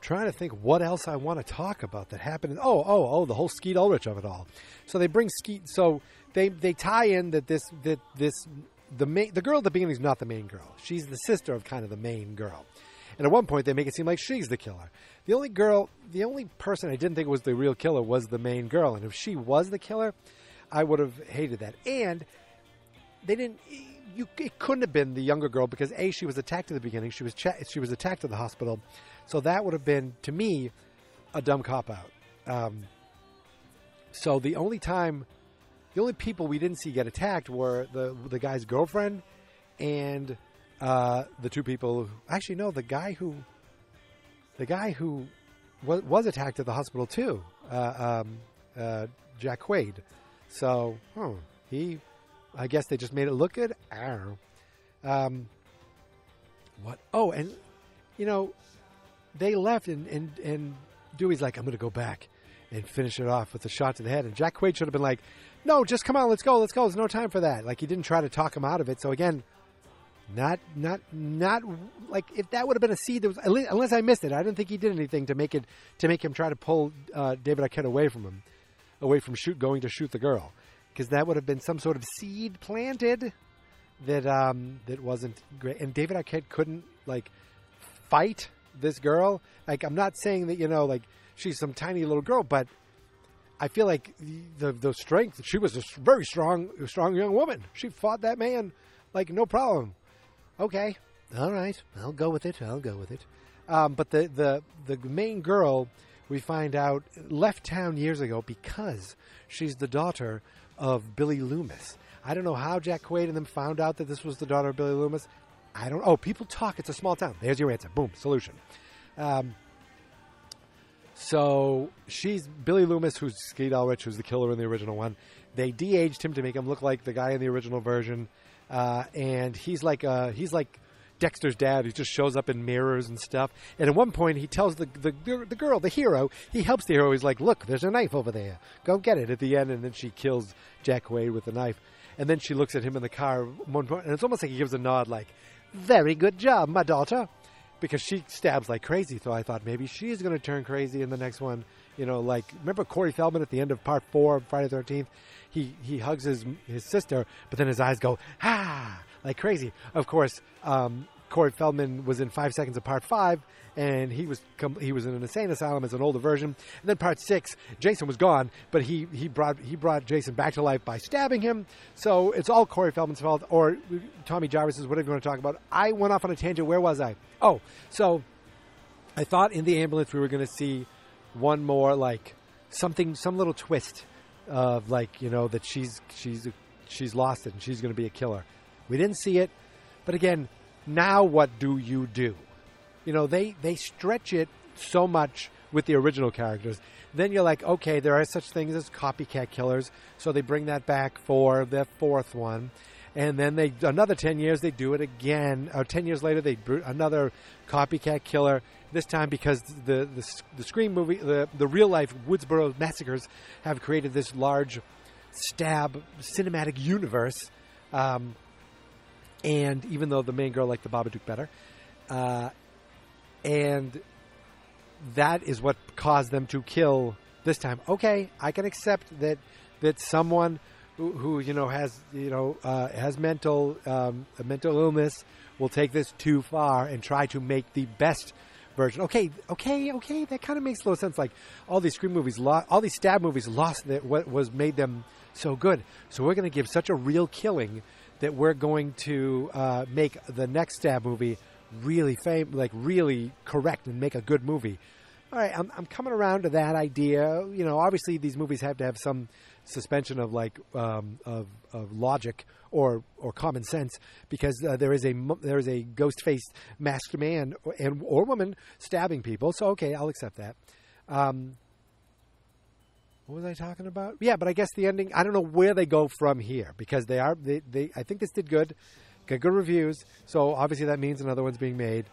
Trying 0.00 0.26
to 0.26 0.32
think 0.32 0.52
what 0.62 0.82
else 0.82 1.08
I 1.08 1.16
want 1.16 1.44
to 1.44 1.52
talk 1.52 1.82
about 1.82 2.10
that 2.10 2.20
happened. 2.20 2.60
Oh, 2.62 2.84
oh, 2.86 3.08
oh, 3.10 3.26
the 3.26 3.34
whole 3.34 3.48
Skeet 3.48 3.76
Ulrich 3.76 4.06
of 4.06 4.16
it 4.18 4.24
all. 4.24 4.46
So 4.86 5.00
they 5.00 5.08
bring 5.08 5.28
Skeet. 5.28 5.68
So 5.68 6.00
they 6.32 6.48
they 6.48 6.74
tie 6.74 7.06
in 7.06 7.32
that 7.32 7.48
this 7.48 7.62
that 7.82 7.98
this 8.16 8.32
the 8.96 9.06
main 9.06 9.32
the 9.34 9.42
girl 9.42 9.58
at 9.58 9.64
the 9.64 9.70
beginning 9.70 9.92
is 9.92 10.00
not 10.00 10.18
the 10.18 10.26
main 10.26 10.46
girl. 10.46 10.74
She's 10.82 11.06
the 11.06 11.16
sister 11.16 11.54
of 11.54 11.64
kind 11.64 11.84
of 11.84 11.90
the 11.90 11.96
main 11.96 12.34
girl. 12.34 12.64
And 13.18 13.26
at 13.26 13.32
one 13.32 13.46
point, 13.46 13.64
they 13.64 13.72
make 13.72 13.86
it 13.86 13.94
seem 13.94 14.06
like 14.06 14.18
she's 14.18 14.48
the 14.48 14.58
killer. 14.58 14.90
The 15.24 15.34
only 15.34 15.48
girl, 15.48 15.88
the 16.12 16.24
only 16.24 16.44
person 16.58 16.90
I 16.90 16.96
didn't 16.96 17.14
think 17.14 17.28
was 17.28 17.42
the 17.42 17.54
real 17.54 17.74
killer 17.74 18.02
was 18.02 18.26
the 18.26 18.38
main 18.38 18.68
girl. 18.68 18.94
And 18.94 19.04
if 19.04 19.14
she 19.14 19.36
was 19.36 19.70
the 19.70 19.78
killer, 19.78 20.14
I 20.70 20.84
would 20.84 20.98
have 20.98 21.16
hated 21.28 21.60
that. 21.60 21.74
And 21.86 22.24
they 23.24 23.36
didn't. 23.36 23.58
You, 24.14 24.28
it 24.38 24.58
couldn't 24.58 24.82
have 24.82 24.92
been 24.92 25.14
the 25.14 25.22
younger 25.22 25.48
girl 25.48 25.66
because 25.66 25.92
a 25.96 26.10
she 26.10 26.26
was 26.26 26.38
attacked 26.38 26.70
at 26.70 26.74
the 26.74 26.80
beginning. 26.80 27.10
She 27.10 27.24
was 27.24 27.34
she 27.68 27.80
was 27.80 27.90
attacked 27.90 28.24
at 28.24 28.30
the 28.30 28.36
hospital, 28.36 28.80
so 29.26 29.40
that 29.40 29.64
would 29.64 29.74
have 29.74 29.84
been 29.84 30.14
to 30.22 30.32
me 30.32 30.70
a 31.34 31.42
dumb 31.42 31.62
cop 31.62 31.90
out. 31.90 32.10
Um, 32.46 32.84
so 34.12 34.38
the 34.38 34.56
only 34.56 34.78
time, 34.78 35.26
the 35.96 36.02
only 36.02 36.12
people 36.12 36.46
we 36.46 36.58
didn't 36.58 36.78
see 36.78 36.92
get 36.92 37.06
attacked 37.06 37.48
were 37.48 37.86
the 37.94 38.14
the 38.28 38.38
guy's 38.38 38.66
girlfriend 38.66 39.22
and 39.80 40.36
uh, 40.78 41.24
the 41.40 41.48
two 41.48 41.62
people. 41.62 42.04
Who, 42.04 42.10
actually, 42.28 42.56
no, 42.56 42.70
the 42.70 42.82
guy 42.82 43.12
who 43.12 43.34
the 44.58 44.66
guy 44.66 44.90
who 44.90 45.26
was, 45.82 46.02
was 46.02 46.26
attacked 46.26 46.60
at 46.60 46.66
the 46.66 46.74
hospital 46.74 47.06
too, 47.06 47.42
uh, 47.70 48.24
um, 48.24 48.38
uh, 48.78 49.06
Jack 49.40 49.60
Quaid. 49.60 49.94
So, 50.48 50.98
hmm, 51.14 51.36
he, 51.70 51.98
I 52.54 52.66
guess 52.66 52.86
they 52.88 52.98
just 52.98 53.14
made 53.14 53.26
it 53.26 53.32
look 53.32 53.54
good. 53.54 53.72
I 53.90 54.06
don't 54.06 54.38
know. 55.02 55.10
Um, 55.10 55.48
what? 56.82 56.98
Oh, 57.14 57.30
and 57.30 57.56
you 58.18 58.26
know, 58.26 58.52
they 59.34 59.54
left, 59.54 59.88
and 59.88 60.06
and 60.08 60.38
and 60.44 60.74
Dewey's 61.16 61.40
like, 61.40 61.56
I'm 61.56 61.64
going 61.64 61.72
to 61.72 61.78
go 61.78 61.88
back 61.88 62.28
and 62.70 62.86
finish 62.86 63.18
it 63.18 63.28
off 63.28 63.54
with 63.54 63.64
a 63.64 63.68
shot 63.70 63.96
to 63.96 64.02
the 64.02 64.10
head. 64.10 64.26
And 64.26 64.34
Jack 64.34 64.56
Quaid 64.56 64.76
should 64.76 64.88
have 64.88 64.92
been 64.92 65.02
like, 65.02 65.20
No, 65.66 65.84
just 65.84 66.04
come 66.04 66.14
on, 66.14 66.28
let's 66.28 66.44
go, 66.44 66.58
let's 66.60 66.72
go. 66.72 66.82
There's 66.82 66.94
no 66.94 67.08
time 67.08 67.28
for 67.28 67.40
that. 67.40 67.66
Like 67.66 67.80
he 67.80 67.88
didn't 67.88 68.04
try 68.04 68.20
to 68.20 68.28
talk 68.28 68.56
him 68.56 68.64
out 68.64 68.80
of 68.80 68.88
it. 68.88 69.00
So 69.00 69.10
again, 69.10 69.42
not 70.32 70.60
not 70.76 71.00
not 71.12 71.62
like 72.08 72.24
if 72.36 72.48
that 72.50 72.68
would 72.68 72.76
have 72.76 72.80
been 72.80 72.92
a 72.92 72.96
seed 72.96 73.22
that 73.22 73.28
was 73.28 73.66
unless 73.68 73.92
I 73.92 74.00
missed 74.00 74.22
it. 74.22 74.32
I 74.32 74.44
didn't 74.44 74.56
think 74.56 74.68
he 74.68 74.76
did 74.76 74.92
anything 74.92 75.26
to 75.26 75.34
make 75.34 75.56
it 75.56 75.64
to 75.98 76.06
make 76.06 76.24
him 76.24 76.32
try 76.32 76.48
to 76.50 76.54
pull 76.54 76.92
uh, 77.12 77.34
David 77.42 77.68
Arquette 77.68 77.84
away 77.84 78.06
from 78.06 78.22
him, 78.22 78.44
away 79.00 79.18
from 79.18 79.34
shoot 79.34 79.58
going 79.58 79.80
to 79.80 79.88
shoot 79.88 80.12
the 80.12 80.20
girl, 80.20 80.52
because 80.92 81.08
that 81.08 81.26
would 81.26 81.34
have 81.34 81.46
been 81.46 81.60
some 81.60 81.80
sort 81.80 81.96
of 81.96 82.04
seed 82.20 82.60
planted 82.60 83.32
that 84.06 84.24
um, 84.24 84.78
that 84.86 85.02
wasn't 85.02 85.36
great. 85.58 85.80
And 85.80 85.92
David 85.92 86.16
Arquette 86.16 86.48
couldn't 86.48 86.84
like 87.06 87.28
fight 88.08 88.50
this 88.80 89.00
girl. 89.00 89.42
Like 89.66 89.82
I'm 89.82 89.96
not 89.96 90.12
saying 90.22 90.46
that 90.46 90.60
you 90.60 90.68
know 90.68 90.84
like 90.84 91.02
she's 91.34 91.58
some 91.58 91.74
tiny 91.74 92.04
little 92.04 92.22
girl, 92.22 92.44
but 92.44 92.68
I 93.58 93.68
feel 93.68 93.86
like 93.86 94.14
the 94.58 94.72
the 94.72 94.92
strength. 94.92 95.40
She 95.44 95.58
was 95.58 95.76
a 95.76 95.82
very 96.00 96.24
strong 96.24 96.68
strong 96.86 97.14
young 97.14 97.32
woman. 97.32 97.64
She 97.72 97.88
fought 97.88 98.20
that 98.22 98.38
man 98.38 98.72
like 99.14 99.30
no 99.30 99.46
problem. 99.46 99.94
Okay, 100.60 100.96
all 101.36 101.52
right, 101.52 101.80
I'll 101.96 102.12
go 102.12 102.30
with 102.30 102.46
it. 102.46 102.60
I'll 102.62 102.80
go 102.80 102.96
with 102.96 103.10
it. 103.10 103.24
Um, 103.68 103.94
but 103.94 104.10
the 104.10 104.28
the 104.28 104.62
the 104.86 105.08
main 105.08 105.40
girl 105.40 105.88
we 106.28 106.38
find 106.40 106.74
out 106.74 107.04
left 107.28 107.64
town 107.64 107.96
years 107.96 108.20
ago 108.20 108.42
because 108.42 109.16
she's 109.48 109.76
the 109.76 109.88
daughter 109.88 110.42
of 110.78 111.16
Billy 111.16 111.40
Loomis. 111.40 111.96
I 112.24 112.34
don't 112.34 112.44
know 112.44 112.54
how 112.54 112.80
Jack 112.80 113.02
Quaid 113.02 113.24
and 113.24 113.36
them 113.36 113.44
found 113.44 113.80
out 113.80 113.96
that 113.98 114.08
this 114.08 114.24
was 114.24 114.36
the 114.38 114.46
daughter 114.46 114.68
of 114.68 114.76
Billy 114.76 114.94
Loomis. 114.94 115.28
I 115.74 115.88
don't. 115.88 116.02
Oh, 116.04 116.16
people 116.16 116.46
talk. 116.46 116.78
It's 116.78 116.88
a 116.88 116.94
small 116.94 117.16
town. 117.16 117.36
There's 117.40 117.60
your 117.60 117.70
answer. 117.70 117.88
Boom. 117.94 118.10
Solution. 118.14 118.54
Um, 119.16 119.54
so 121.18 121.88
she's 122.06 122.46
Billy 122.46 122.84
Loomis, 122.84 123.16
who's 123.16 123.34
Skeet 123.48 123.72
Ulrich, 123.72 124.04
who's 124.04 124.18
the 124.18 124.22
killer 124.22 124.52
in 124.52 124.58
the 124.58 124.64
original 124.64 124.96
one. 124.96 125.16
They 125.54 125.70
de-aged 125.70 126.22
him 126.22 126.34
to 126.34 126.42
make 126.42 126.54
him 126.54 126.68
look 126.68 126.82
like 126.82 127.04
the 127.04 127.14
guy 127.14 127.32
in 127.32 127.40
the 127.40 127.48
original 127.48 127.80
version, 127.80 128.28
uh, 128.70 129.04
and 129.14 129.56
he's 129.56 129.82
like 129.82 130.04
uh, 130.04 130.32
he's 130.32 130.52
like 130.52 130.78
Dexter's 131.18 131.56
dad, 131.56 131.86
who 131.86 131.92
just 131.92 132.10
shows 132.10 132.36
up 132.36 132.50
in 132.50 132.66
mirrors 132.66 133.08
and 133.08 133.18
stuff. 133.18 133.50
And 133.78 133.88
at 133.88 133.94
one 133.94 134.12
point, 134.12 134.36
he 134.36 134.46
tells 134.46 134.74
the, 134.74 134.86
the 135.00 135.12
the 135.48 135.56
girl, 135.56 135.80
the 135.80 135.88
hero, 135.88 136.30
he 136.52 136.62
helps 136.62 136.84
the 136.84 136.92
hero. 136.92 137.12
He's 137.12 137.24
like, 137.24 137.40
"Look, 137.40 137.64
there's 137.64 137.84
a 137.84 137.90
knife 137.90 138.14
over 138.14 138.30
there. 138.30 138.58
Go 138.84 138.98
get 138.98 139.16
it." 139.16 139.30
At 139.30 139.38
the 139.38 139.56
end, 139.56 139.70
and 139.70 139.82
then 139.82 139.92
she 139.92 140.10
kills 140.10 140.54
Jack 140.82 141.04
Quaid 141.04 141.32
with 141.32 141.46
the 141.46 141.52
knife. 141.52 141.80
And 142.18 142.28
then 142.28 142.38
she 142.38 142.52
looks 142.52 142.74
at 142.74 142.82
him 142.82 142.96
in 142.96 143.02
the 143.02 143.08
car, 143.08 143.44
one 143.44 143.86
point, 143.86 144.04
and 144.04 144.12
it's 144.12 144.22
almost 144.22 144.42
like 144.42 144.50
he 144.50 144.58
gives 144.58 144.74
a 144.74 144.78
nod, 144.78 145.08
like, 145.08 145.28
"Very 145.72 146.14
good 146.14 146.36
job, 146.36 146.68
my 146.68 146.82
daughter." 146.82 147.26
Because 147.80 148.02
she 148.02 148.24
stabs 148.28 148.68
like 148.68 148.82
crazy. 148.82 149.18
So 149.22 149.32
I 149.32 149.42
thought 149.42 149.64
maybe 149.64 149.86
she's 149.86 150.22
going 150.22 150.34
to 150.34 150.42
turn 150.42 150.64
crazy 150.64 151.02
in 151.02 151.10
the 151.10 151.16
next 151.16 151.40
one. 151.40 151.64
You 151.96 152.06
know, 152.06 152.20
like 152.20 152.44
remember 152.60 152.84
Corey 152.84 153.12
Feldman 153.12 153.42
at 153.42 153.50
the 153.50 153.60
end 153.60 153.70
of 153.70 153.82
part 153.82 154.02
four 154.12 154.36
of 154.36 154.46
Friday 154.46 154.68
Thirteenth? 154.68 155.08
He 155.50 155.74
he 155.82 155.98
hugs 155.98 156.24
his 156.24 156.44
his 156.66 156.84
sister, 156.84 157.26
but 157.50 157.58
then 157.58 157.66
his 157.66 157.80
eyes 157.80 157.98
go 157.98 158.18
ah 158.42 159.02
like 159.24 159.38
crazy. 159.38 159.72
Of 159.94 160.06
course, 160.06 160.40
um, 160.62 161.08
Corey 161.28 161.50
Feldman 161.50 162.04
was 162.04 162.20
in 162.20 162.30
five 162.30 162.52
seconds 162.52 162.76
of 162.76 162.84
part 162.84 163.04
five, 163.04 163.40
and 163.76 164.12
he 164.12 164.26
was 164.26 164.40
com- 164.56 164.78
he 164.80 164.92
was 164.92 165.06
in 165.06 165.14
an 165.14 165.22
insane 165.22 165.50
asylum 165.50 165.84
as 165.84 165.92
an 165.92 166.00
older 166.00 166.18
version. 166.18 166.54
And 166.80 166.88
then 166.88 166.96
part 166.96 167.20
six, 167.20 167.56
Jason 167.80 168.06
was 168.06 168.16
gone, 168.16 168.50
but 168.70 168.82
he 168.82 169.06
he 169.12 169.28
brought 169.28 169.58
he 169.58 169.76
brought 169.76 170.06
Jason 170.06 170.34
back 170.34 170.54
to 170.54 170.62
life 170.62 170.84
by 170.84 170.98
stabbing 170.98 171.40
him. 171.40 171.66
So 171.94 172.30
it's 172.32 172.48
all 172.48 172.64
Corey 172.66 172.92
Feldman's 172.92 173.20
fault, 173.20 173.42
or 173.50 173.76
Tommy 174.24 174.48
Jarvis's, 174.48 174.86
whatever 174.86 175.06
you 175.06 175.12
want 175.12 175.22
to 175.22 175.28
talk 175.28 175.38
about. 175.38 175.60
I 175.70 175.92
went 175.92 176.12
off 176.12 176.24
on 176.24 176.30
a 176.30 176.36
tangent. 176.36 176.66
Where 176.66 176.80
was 176.80 177.00
I? 177.00 177.16
Oh, 177.42 177.60
so 177.90 178.22
I 179.16 179.24
thought 179.24 179.52
in 179.52 179.64
the 179.64 179.82
ambulance 179.82 180.12
we 180.12 180.20
were 180.20 180.28
going 180.28 180.46
to 180.46 180.52
see 180.52 180.86
one 181.34 181.64
more 181.64 181.94
like 181.94 182.34
something, 182.70 183.14
some 183.14 183.36
little 183.36 183.54
twist 183.54 184.04
of 184.48 184.90
like 184.90 185.20
you 185.20 185.28
know 185.30 185.48
that 185.48 185.64
she's 185.64 186.00
she's 186.14 186.48
she's 186.88 187.14
lost 187.14 187.46
it 187.46 187.52
and 187.52 187.62
she's 187.62 187.80
going 187.80 187.92
to 187.92 187.96
be 187.96 188.06
a 188.06 188.10
killer. 188.10 188.44
We 188.88 188.96
didn't 188.96 189.16
see 189.18 189.38
it, 189.38 189.50
but 190.04 190.14
again, 190.14 190.48
now 190.86 191.24
what 191.24 191.58
do 191.58 191.78
you 191.78 192.06
do? 192.06 192.34
You 193.04 193.12
know 193.12 193.26
they 193.26 193.56
they 193.62 193.74
stretch 193.74 194.32
it 194.32 194.48
so 194.74 195.06
much 195.06 195.50
with 195.72 195.86
the 195.86 195.94
original 195.94 196.30
characters. 196.30 196.80
Then 197.14 197.32
you're 197.32 197.42
like, 197.42 197.62
okay, 197.62 198.00
there 198.00 198.14
are 198.14 198.24
such 198.24 198.50
things 198.50 198.74
as 198.74 198.90
copycat 198.90 199.50
killers, 199.50 199.90
so 200.18 200.32
they 200.32 200.42
bring 200.42 200.66
that 200.66 200.84
back 200.86 201.18
for 201.18 201.64
the 201.64 201.86
fourth 201.98 202.34
one 202.34 202.70
and 203.16 203.38
then 203.38 203.56
they 203.56 203.72
another 203.80 204.14
10 204.14 204.38
years 204.38 204.60
they 204.60 204.70
do 204.70 204.92
it 204.92 205.00
again 205.00 205.70
or 205.74 205.82
10 205.82 206.06
years 206.06 206.22
later 206.22 206.40
they 206.40 206.56
another 206.84 207.32
copycat 207.66 208.22
killer 208.22 208.62
This 208.92 209.06
time 209.06 209.30
because 209.30 209.60
the 209.86 210.06
the, 210.14 210.24
the 210.56 210.62
Scream 210.62 210.94
movie, 210.94 211.16
the 211.16 211.48
the 211.56 211.66
real 211.66 211.88
life 211.88 212.14
Woodsboro 212.28 212.78
massacres 212.78 213.26
have 213.62 213.80
created 213.80 214.12
this 214.12 214.34
large 214.34 214.80
stab 215.32 216.02
cinematic 216.20 216.78
universe. 216.78 217.50
Um, 217.92 218.36
and 219.44 219.84
even 219.86 220.08
though 220.08 220.22
the 220.22 220.32
main 220.32 220.52
girl 220.52 220.66
liked 220.66 220.82
the 220.82 220.88
Babadook 220.88 221.24
better, 221.26 221.48
uh, 222.10 222.50
and 223.44 224.00
that 225.14 225.42
is 225.42 225.60
what 225.60 225.76
caused 225.94 226.30
them 226.30 226.46
to 226.48 226.62
kill 226.62 227.16
this 227.44 227.58
time. 227.58 227.80
Okay, 227.88 228.30
I 228.40 228.52
can 228.52 228.64
accept 228.64 229.06
that 229.20 229.38
that 229.80 230.00
someone 230.00 230.58
who, 230.96 231.12
who 231.12 231.40
you 231.40 231.54
know 231.54 231.68
has 231.68 231.98
you 232.12 232.30
know 232.30 232.56
uh, 232.64 232.88
has 232.88 233.18
mental 233.18 233.76
um, 233.86 234.26
a 234.38 234.44
mental 234.44 234.78
illness 234.78 235.24
will 235.58 235.68
take 235.68 235.92
this 235.92 236.12
too 236.18 236.42
far 236.42 236.86
and 236.86 237.02
try 237.02 237.26
to 237.26 237.40
make 237.40 237.72
the 237.72 237.86
best 237.98 238.32
version. 238.76 239.02
Okay, 239.02 239.30
okay, 239.50 239.92
okay. 239.92 240.24
That 240.26 240.42
kind 240.42 240.56
of 240.56 240.62
makes 240.62 240.80
a 240.80 240.84
little 240.84 240.96
sense. 240.96 241.16
Like 241.18 241.32
all 241.68 241.80
these 241.80 241.94
scream 241.94 242.12
movies, 242.12 242.38
lo- 242.38 242.64
all 242.68 242.80
these 242.80 242.94
stab 242.94 243.22
movies 243.22 243.48
lost 243.48 243.86
that 243.88 244.04
what 244.04 244.28
was 244.28 244.52
made 244.52 244.76
them 244.76 245.04
so 245.34 245.56
good. 245.56 245.82
So 246.10 246.24
we're 246.24 246.34
going 246.34 246.50
to 246.50 246.54
give 246.54 246.68
such 246.68 246.90
a 246.90 246.94
real 246.94 247.26
killing 247.26 247.82
that 248.20 248.34
we're 248.34 248.54
going 248.54 248.92
to 249.04 249.50
uh, 249.52 249.84
make 249.88 250.18
the 250.26 250.46
next 250.46 250.76
stab 250.76 251.04
movie 251.04 251.38
really 251.82 252.16
fam- 252.24 252.52
like 252.52 252.70
really 252.74 253.32
correct 253.44 253.86
and 253.86 254.00
make 254.00 254.14
a 254.14 254.20
good 254.20 254.44
movie. 254.44 254.78
All 255.32 255.38
right, 255.40 255.56
I'm, 255.56 255.72
I'm 255.76 255.86
coming 255.86 256.12
around 256.12 256.42
to 256.44 256.50
that 256.50 256.76
idea. 256.76 257.44
You 257.48 257.64
know, 257.64 257.78
obviously 257.78 258.16
these 258.16 258.36
movies 258.36 258.60
have 258.60 258.76
to 258.78 258.84
have 258.84 258.96
some 259.02 259.28
suspension 259.64 260.20
of 260.20 260.32
like 260.32 260.58
um, 260.74 261.18
of, 261.26 261.46
of 261.72 261.92
logic 261.92 262.46
or 262.70 263.02
or 263.18 263.32
common 263.32 263.64
sense 263.64 263.98
because 264.28 264.62
uh, 264.66 264.76
there 264.76 264.92
is 264.92 265.04
a 265.04 265.14
there 265.42 265.58
is 265.58 265.68
a 265.68 265.82
ghost 265.82 266.22
faced 266.22 266.54
masked 266.78 267.16
man 267.18 267.54
or, 267.64 267.74
and 267.78 268.02
or 268.04 268.24
woman 268.24 268.54
stabbing 268.78 269.22
people. 269.22 269.52
So 269.52 269.66
okay, 269.68 269.94
I'll 269.94 270.08
accept 270.08 270.36
that. 270.36 270.56
Um, 271.08 271.56
what 273.26 273.42
was 273.42 273.44
I 273.44 273.54
talking 273.54 273.86
about? 273.86 274.14
Yeah, 274.20 274.36
but 274.36 274.48
I 274.48 274.52
guess 274.52 274.68
the 274.76 274.86
ending. 274.86 275.12
I 275.14 275.24
don't 275.24 275.32
know 275.32 275.40
where 275.40 275.74
they 275.74 275.86
go 275.86 276.08
from 276.08 276.38
here 276.38 276.74
because 276.76 277.06
they 277.06 277.18
are 277.18 277.34
they, 277.34 277.60
they 277.70 277.90
I 277.96 278.02
think 278.02 278.20
this 278.20 278.30
did 278.30 278.48
good, 278.48 278.74
got 279.26 279.40
good 279.40 279.52
reviews. 279.52 280.04
So 280.26 280.54
obviously 280.54 280.86
that 280.86 280.98
means 280.98 281.20
another 281.20 281.42
one's 281.42 281.58
being 281.58 281.76
made. 281.76 282.06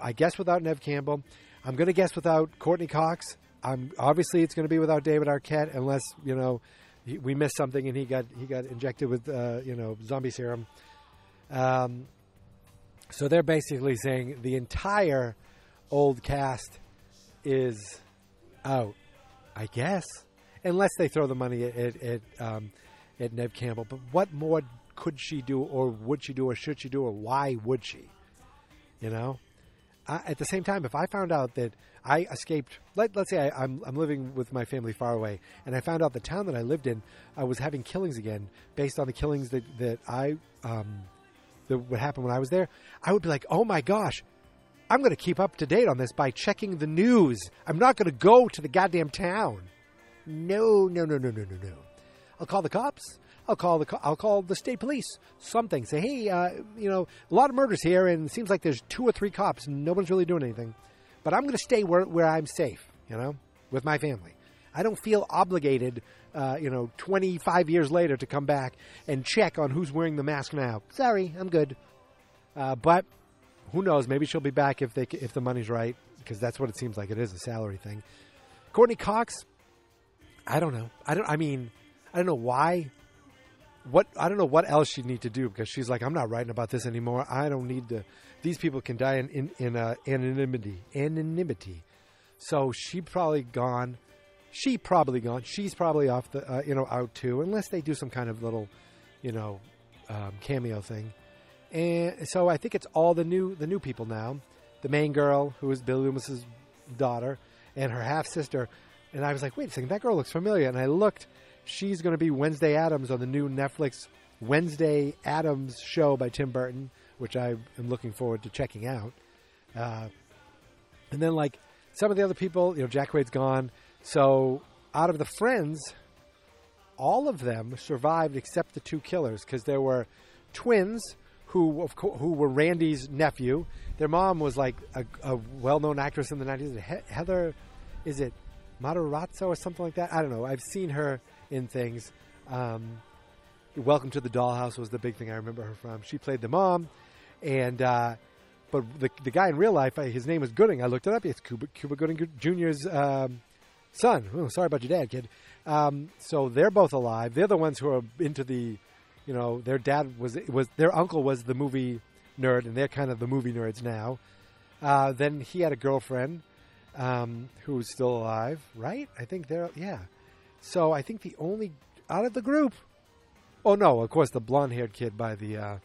I 0.00 0.12
guess 0.12 0.38
without 0.38 0.62
Neve 0.62 0.80
Campbell. 0.80 1.22
I'm 1.64 1.76
going 1.76 1.86
to 1.86 1.92
guess 1.92 2.14
without 2.16 2.50
Courteney 2.58 2.88
Cox. 2.88 3.36
I'm 3.62 3.92
obviously 3.98 4.42
it's 4.42 4.54
going 4.54 4.64
to 4.64 4.68
be 4.68 4.78
without 4.78 5.04
David 5.04 5.28
Arquette 5.28 5.74
unless 5.74 6.02
you 6.24 6.34
know 6.34 6.60
we 7.06 7.34
missed 7.34 7.56
something 7.56 7.86
and 7.88 7.96
he 7.96 8.04
got 8.04 8.26
he 8.38 8.46
got 8.46 8.64
injected 8.64 9.08
with 9.08 9.28
uh, 9.28 9.60
you 9.64 9.74
know 9.76 9.96
zombie 10.04 10.30
serum. 10.30 10.66
Um, 11.50 12.06
so 13.10 13.28
they're 13.28 13.42
basically 13.42 13.96
saying 13.96 14.38
the 14.42 14.56
entire 14.56 15.36
old 15.90 16.22
cast 16.22 16.78
is 17.44 18.00
out. 18.64 18.94
I 19.54 19.66
guess, 19.66 20.04
unless 20.64 20.90
they 20.98 21.08
throw 21.08 21.26
the 21.26 21.34
money 21.34 21.64
at 21.64 21.76
at, 21.76 22.02
at, 22.02 22.20
um, 22.40 22.72
at 23.20 23.32
Neve 23.32 23.52
Campbell. 23.52 23.86
But 23.88 24.00
what 24.10 24.32
more 24.32 24.62
could 24.94 25.18
she 25.18 25.42
do, 25.42 25.60
or 25.60 25.88
would 25.88 26.22
she 26.22 26.32
do, 26.32 26.50
or 26.50 26.54
should 26.54 26.80
she 26.80 26.88
do, 26.88 27.02
or 27.02 27.10
why 27.10 27.56
would 27.64 27.84
she? 27.84 28.08
You 29.00 29.10
know. 29.10 29.38
At 30.08 30.36
the 30.36 30.44
same 30.44 30.64
time, 30.64 30.84
if 30.84 30.96
I 30.96 31.06
found 31.06 31.30
out 31.30 31.54
that 31.54 31.72
I 32.04 32.26
escaped, 32.32 32.80
let, 32.96 33.14
let's 33.14 33.30
say 33.30 33.38
I, 33.38 33.62
I'm, 33.62 33.82
I'm 33.86 33.94
living 33.94 34.34
with 34.34 34.52
my 34.52 34.64
family 34.64 34.92
far 34.92 35.14
away, 35.14 35.38
and 35.64 35.76
I 35.76 35.80
found 35.80 36.02
out 36.02 36.12
the 36.12 36.20
town 36.20 36.46
that 36.46 36.56
I 36.56 36.62
lived 36.62 36.88
in 36.88 37.02
I 37.36 37.44
was 37.44 37.58
having 37.58 37.84
killings 37.84 38.18
again 38.18 38.48
based 38.74 38.98
on 38.98 39.06
the 39.06 39.12
killings 39.12 39.50
that 39.50 39.62
that 39.78 40.00
I 40.08 40.36
um, 40.64 41.04
that 41.68 41.78
would 41.78 42.00
happen 42.00 42.24
when 42.24 42.32
I 42.32 42.38
was 42.38 42.50
there, 42.50 42.68
I 43.02 43.12
would 43.12 43.22
be 43.22 43.28
like, 43.28 43.46
oh 43.48 43.64
my 43.64 43.80
gosh, 43.80 44.24
I'm 44.90 44.98
going 44.98 45.10
to 45.10 45.16
keep 45.16 45.40
up 45.40 45.56
to 45.56 45.66
date 45.66 45.88
on 45.88 45.96
this 45.96 46.12
by 46.12 46.30
checking 46.30 46.76
the 46.76 46.86
news. 46.86 47.40
I'm 47.66 47.78
not 47.78 47.96
going 47.96 48.10
to 48.10 48.16
go 48.16 48.48
to 48.48 48.60
the 48.60 48.68
goddamn 48.68 49.08
town. 49.08 49.62
No, 50.26 50.86
no, 50.86 51.04
no, 51.04 51.18
no, 51.18 51.30
no, 51.30 51.42
no, 51.42 51.56
no. 51.62 51.74
I'll 52.40 52.46
call 52.46 52.62
the 52.62 52.68
cops. 52.68 53.18
I'll 53.48 53.56
call 53.56 53.78
the 53.80 53.98
I'll 54.02 54.16
call 54.16 54.42
the 54.42 54.54
state 54.54 54.78
police. 54.80 55.18
Something. 55.38 55.84
Say, 55.84 56.00
hey, 56.00 56.28
uh, 56.28 56.50
you 56.76 56.88
know, 56.88 57.08
a 57.30 57.34
lot 57.34 57.50
of 57.50 57.56
murders 57.56 57.82
here, 57.82 58.06
and 58.06 58.26
it 58.26 58.32
seems 58.32 58.50
like 58.50 58.62
there's 58.62 58.80
two 58.88 59.04
or 59.04 59.12
three 59.12 59.30
cops, 59.30 59.66
and 59.66 59.84
no 59.84 59.92
one's 59.92 60.10
really 60.10 60.24
doing 60.24 60.42
anything. 60.42 60.74
But 61.24 61.34
I'm 61.34 61.42
going 61.42 61.52
to 61.52 61.58
stay 61.58 61.84
where 61.84 62.04
where 62.04 62.26
I'm 62.26 62.46
safe. 62.46 62.86
You 63.08 63.16
know, 63.16 63.36
with 63.70 63.84
my 63.84 63.98
family. 63.98 64.34
I 64.74 64.82
don't 64.82 64.98
feel 64.98 65.26
obligated, 65.28 66.02
uh, 66.34 66.56
you 66.60 66.70
know, 66.70 66.90
25 66.96 67.68
years 67.68 67.90
later 67.90 68.16
to 68.16 68.26
come 68.26 68.46
back 68.46 68.74
and 69.06 69.24
check 69.24 69.58
on 69.58 69.70
who's 69.70 69.92
wearing 69.92 70.16
the 70.16 70.22
mask 70.22 70.54
now. 70.54 70.82
Sorry, 70.90 71.34
I'm 71.38 71.50
good. 71.50 71.76
Uh, 72.56 72.74
but 72.74 73.04
who 73.72 73.82
knows? 73.82 74.08
Maybe 74.08 74.24
she'll 74.24 74.40
be 74.40 74.50
back 74.50 74.82
if 74.82 74.94
they 74.94 75.06
if 75.10 75.32
the 75.32 75.40
money's 75.40 75.68
right, 75.68 75.96
because 76.18 76.38
that's 76.38 76.60
what 76.60 76.68
it 76.68 76.78
seems 76.78 76.96
like. 76.96 77.10
It 77.10 77.18
is 77.18 77.32
a 77.32 77.38
salary 77.38 77.76
thing. 77.76 78.02
Courteney 78.72 78.96
Cox, 78.96 79.44
I 80.46 80.60
don't 80.60 80.74
know. 80.74 80.90
I 81.06 81.14
don't. 81.14 81.28
I 81.28 81.36
mean, 81.36 81.70
I 82.12 82.18
don't 82.18 82.26
know 82.26 82.34
why. 82.34 82.90
What 83.90 84.06
I 84.16 84.28
don't 84.28 84.38
know 84.38 84.44
what 84.44 84.68
else 84.68 84.88
she'd 84.88 85.06
need 85.06 85.22
to 85.22 85.30
do 85.30 85.48
because 85.48 85.68
she's 85.68 85.90
like, 85.90 86.02
I'm 86.02 86.14
not 86.14 86.30
writing 86.30 86.50
about 86.50 86.70
this 86.70 86.86
anymore. 86.86 87.26
I 87.28 87.48
don't 87.48 87.66
need 87.66 87.88
to. 87.88 88.04
These 88.42 88.58
people 88.58 88.80
can 88.80 88.96
die 88.96 89.16
in 89.16 89.28
in, 89.28 89.50
in 89.58 89.76
uh, 89.76 89.94
anonymity. 90.06 90.82
Anonymity. 90.94 91.82
So 92.38 92.72
she 92.72 93.00
probably 93.00 93.42
gone. 93.42 93.98
She 94.50 94.78
probably 94.78 95.20
gone. 95.20 95.42
She's 95.44 95.74
probably 95.74 96.08
off 96.08 96.30
the 96.30 96.48
uh, 96.48 96.62
you 96.66 96.74
know 96.74 96.86
out 96.90 97.14
too, 97.14 97.40
unless 97.42 97.68
they 97.68 97.80
do 97.80 97.94
some 97.94 98.10
kind 98.10 98.28
of 98.28 98.42
little, 98.42 98.68
you 99.22 99.32
know, 99.32 99.60
um, 100.08 100.32
cameo 100.40 100.80
thing. 100.80 101.12
And 101.72 102.28
so 102.28 102.48
I 102.48 102.58
think 102.58 102.74
it's 102.74 102.86
all 102.92 103.14
the 103.14 103.24
new 103.24 103.54
the 103.54 103.66
new 103.66 103.80
people 103.80 104.06
now. 104.06 104.38
The 104.82 104.88
main 104.88 105.12
girl, 105.12 105.54
who 105.60 105.70
is 105.70 105.80
Bill 105.80 106.00
Loomis's 106.00 106.44
daughter, 106.96 107.38
and 107.76 107.90
her 107.90 108.02
half 108.02 108.26
sister. 108.26 108.68
And 109.12 109.24
I 109.24 109.32
was 109.32 109.42
like, 109.42 109.56
wait 109.56 109.68
a 109.68 109.70
second, 109.70 109.90
that 109.90 110.00
girl 110.00 110.16
looks 110.16 110.32
familiar. 110.32 110.68
And 110.68 110.78
I 110.78 110.86
looked. 110.86 111.26
She's 111.64 112.02
going 112.02 112.12
to 112.14 112.18
be 112.18 112.30
Wednesday 112.30 112.74
Addams 112.74 113.10
on 113.10 113.20
the 113.20 113.26
new 113.26 113.48
Netflix 113.48 114.08
Wednesday 114.40 115.14
Addams 115.24 115.76
show 115.84 116.16
by 116.16 116.28
Tim 116.28 116.50
Burton, 116.50 116.90
which 117.18 117.36
I 117.36 117.50
am 117.78 117.88
looking 117.88 118.12
forward 118.12 118.42
to 118.42 118.48
checking 118.48 118.86
out. 118.86 119.12
Uh, 119.76 120.08
and 121.10 121.22
then 121.22 121.34
like 121.34 121.58
some 121.92 122.10
of 122.10 122.16
the 122.16 122.24
other 122.24 122.34
people, 122.34 122.74
you 122.76 122.82
know, 122.82 122.88
Jack 122.88 123.10
Quaid's 123.10 123.30
gone. 123.30 123.70
So 124.02 124.62
out 124.94 125.10
of 125.10 125.18
the 125.18 125.24
friends, 125.38 125.94
all 126.96 127.28
of 127.28 127.40
them 127.40 127.76
survived 127.78 128.36
except 128.36 128.74
the 128.74 128.80
two 128.80 129.00
killers 129.00 129.44
because 129.44 129.64
there 129.64 129.80
were 129.80 130.06
twins 130.52 131.00
who 131.46 131.82
of 131.82 131.94
co- 131.94 132.16
who 132.16 132.32
were 132.32 132.48
Randy's 132.48 133.08
nephew. 133.10 133.66
Their 133.98 134.08
mom 134.08 134.40
was 134.40 134.56
like 134.56 134.74
a, 134.94 135.04
a 135.22 135.36
well-known 135.60 135.98
actress 135.98 136.30
in 136.32 136.38
the 136.38 136.44
nineties. 136.44 136.74
He- 136.74 137.12
Heather, 137.14 137.54
is 138.04 138.20
it 138.20 138.32
Matarazzo 138.82 139.46
or 139.46 139.56
something 139.56 139.84
like 139.84 139.94
that? 139.94 140.12
I 140.12 140.22
don't 140.22 140.30
know. 140.30 140.44
I've 140.44 140.60
seen 140.72 140.90
her 140.90 141.20
in 141.50 141.68
things. 141.68 142.10
Um, 142.48 143.00
Welcome 143.74 144.10
to 144.10 144.20
the 144.20 144.28
Dollhouse 144.28 144.76
was 144.76 144.90
the 144.90 144.98
big 144.98 145.16
thing 145.16 145.30
I 145.30 145.36
remember 145.36 145.62
her 145.62 145.74
from. 145.74 146.02
She 146.02 146.18
played 146.18 146.42
the 146.42 146.48
mom, 146.48 146.90
and 147.42 147.80
uh, 147.80 148.16
but 148.70 148.84
the 149.00 149.08
the 149.24 149.30
guy 149.30 149.48
in 149.48 149.56
real 149.56 149.72
life, 149.72 149.96
his 149.96 150.26
name 150.26 150.42
is 150.42 150.50
Gooding. 150.50 150.82
I 150.82 150.86
looked 150.88 151.06
it 151.06 151.14
up. 151.14 151.24
It's 151.24 151.40
Cuba, 151.40 151.68
Cuba 151.68 151.96
Gooding 151.96 152.28
Jr.'s 152.38 152.86
um, 152.90 153.40
son. 153.92 154.28
Oh, 154.34 154.48
sorry 154.48 154.66
about 154.66 154.82
your 154.82 154.98
dad, 154.98 155.08
kid. 155.08 155.26
Um, 155.64 156.10
so 156.18 156.50
they're 156.50 156.70
both 156.70 156.92
alive. 156.92 157.32
They're 157.32 157.46
the 157.46 157.56
ones 157.56 157.78
who 157.78 157.88
are 157.88 158.02
into 158.18 158.44
the, 158.44 158.76
you 159.24 159.32
know, 159.32 159.62
their 159.62 159.78
dad 159.78 160.18
was 160.18 160.36
was 160.48 160.68
their 160.76 160.94
uncle 160.94 161.22
was 161.22 161.44
the 161.44 161.54
movie 161.54 162.02
nerd, 162.38 162.66
and 162.66 162.74
they're 162.74 162.88
kind 162.88 163.10
of 163.10 163.20
the 163.20 163.26
movie 163.26 163.54
nerds 163.54 163.82
now. 163.82 164.18
Uh, 164.82 165.12
then 165.12 165.40
he 165.40 165.60
had 165.60 165.72
a 165.72 165.76
girlfriend 165.76 166.42
um, 166.96 167.48
who's 167.64 167.90
still 167.92 168.16
alive, 168.16 168.60
right? 168.74 169.08
I 169.18 169.24
think 169.24 169.48
they're 169.48 169.70
yeah. 169.74 169.98
So 170.60 170.92
I 170.92 171.02
think 171.02 171.22
the 171.22 171.34
only 171.38 171.72
out 172.08 172.24
of 172.24 172.32
the 172.32 172.42
group. 172.42 172.74
Oh 173.64 173.74
no! 173.74 174.00
Of 174.00 174.10
course, 174.10 174.30
the 174.30 174.40
blonde-haired 174.40 174.92
kid 174.92 175.16
by 175.16 175.34
the 175.34 175.56
uh, 175.56 175.76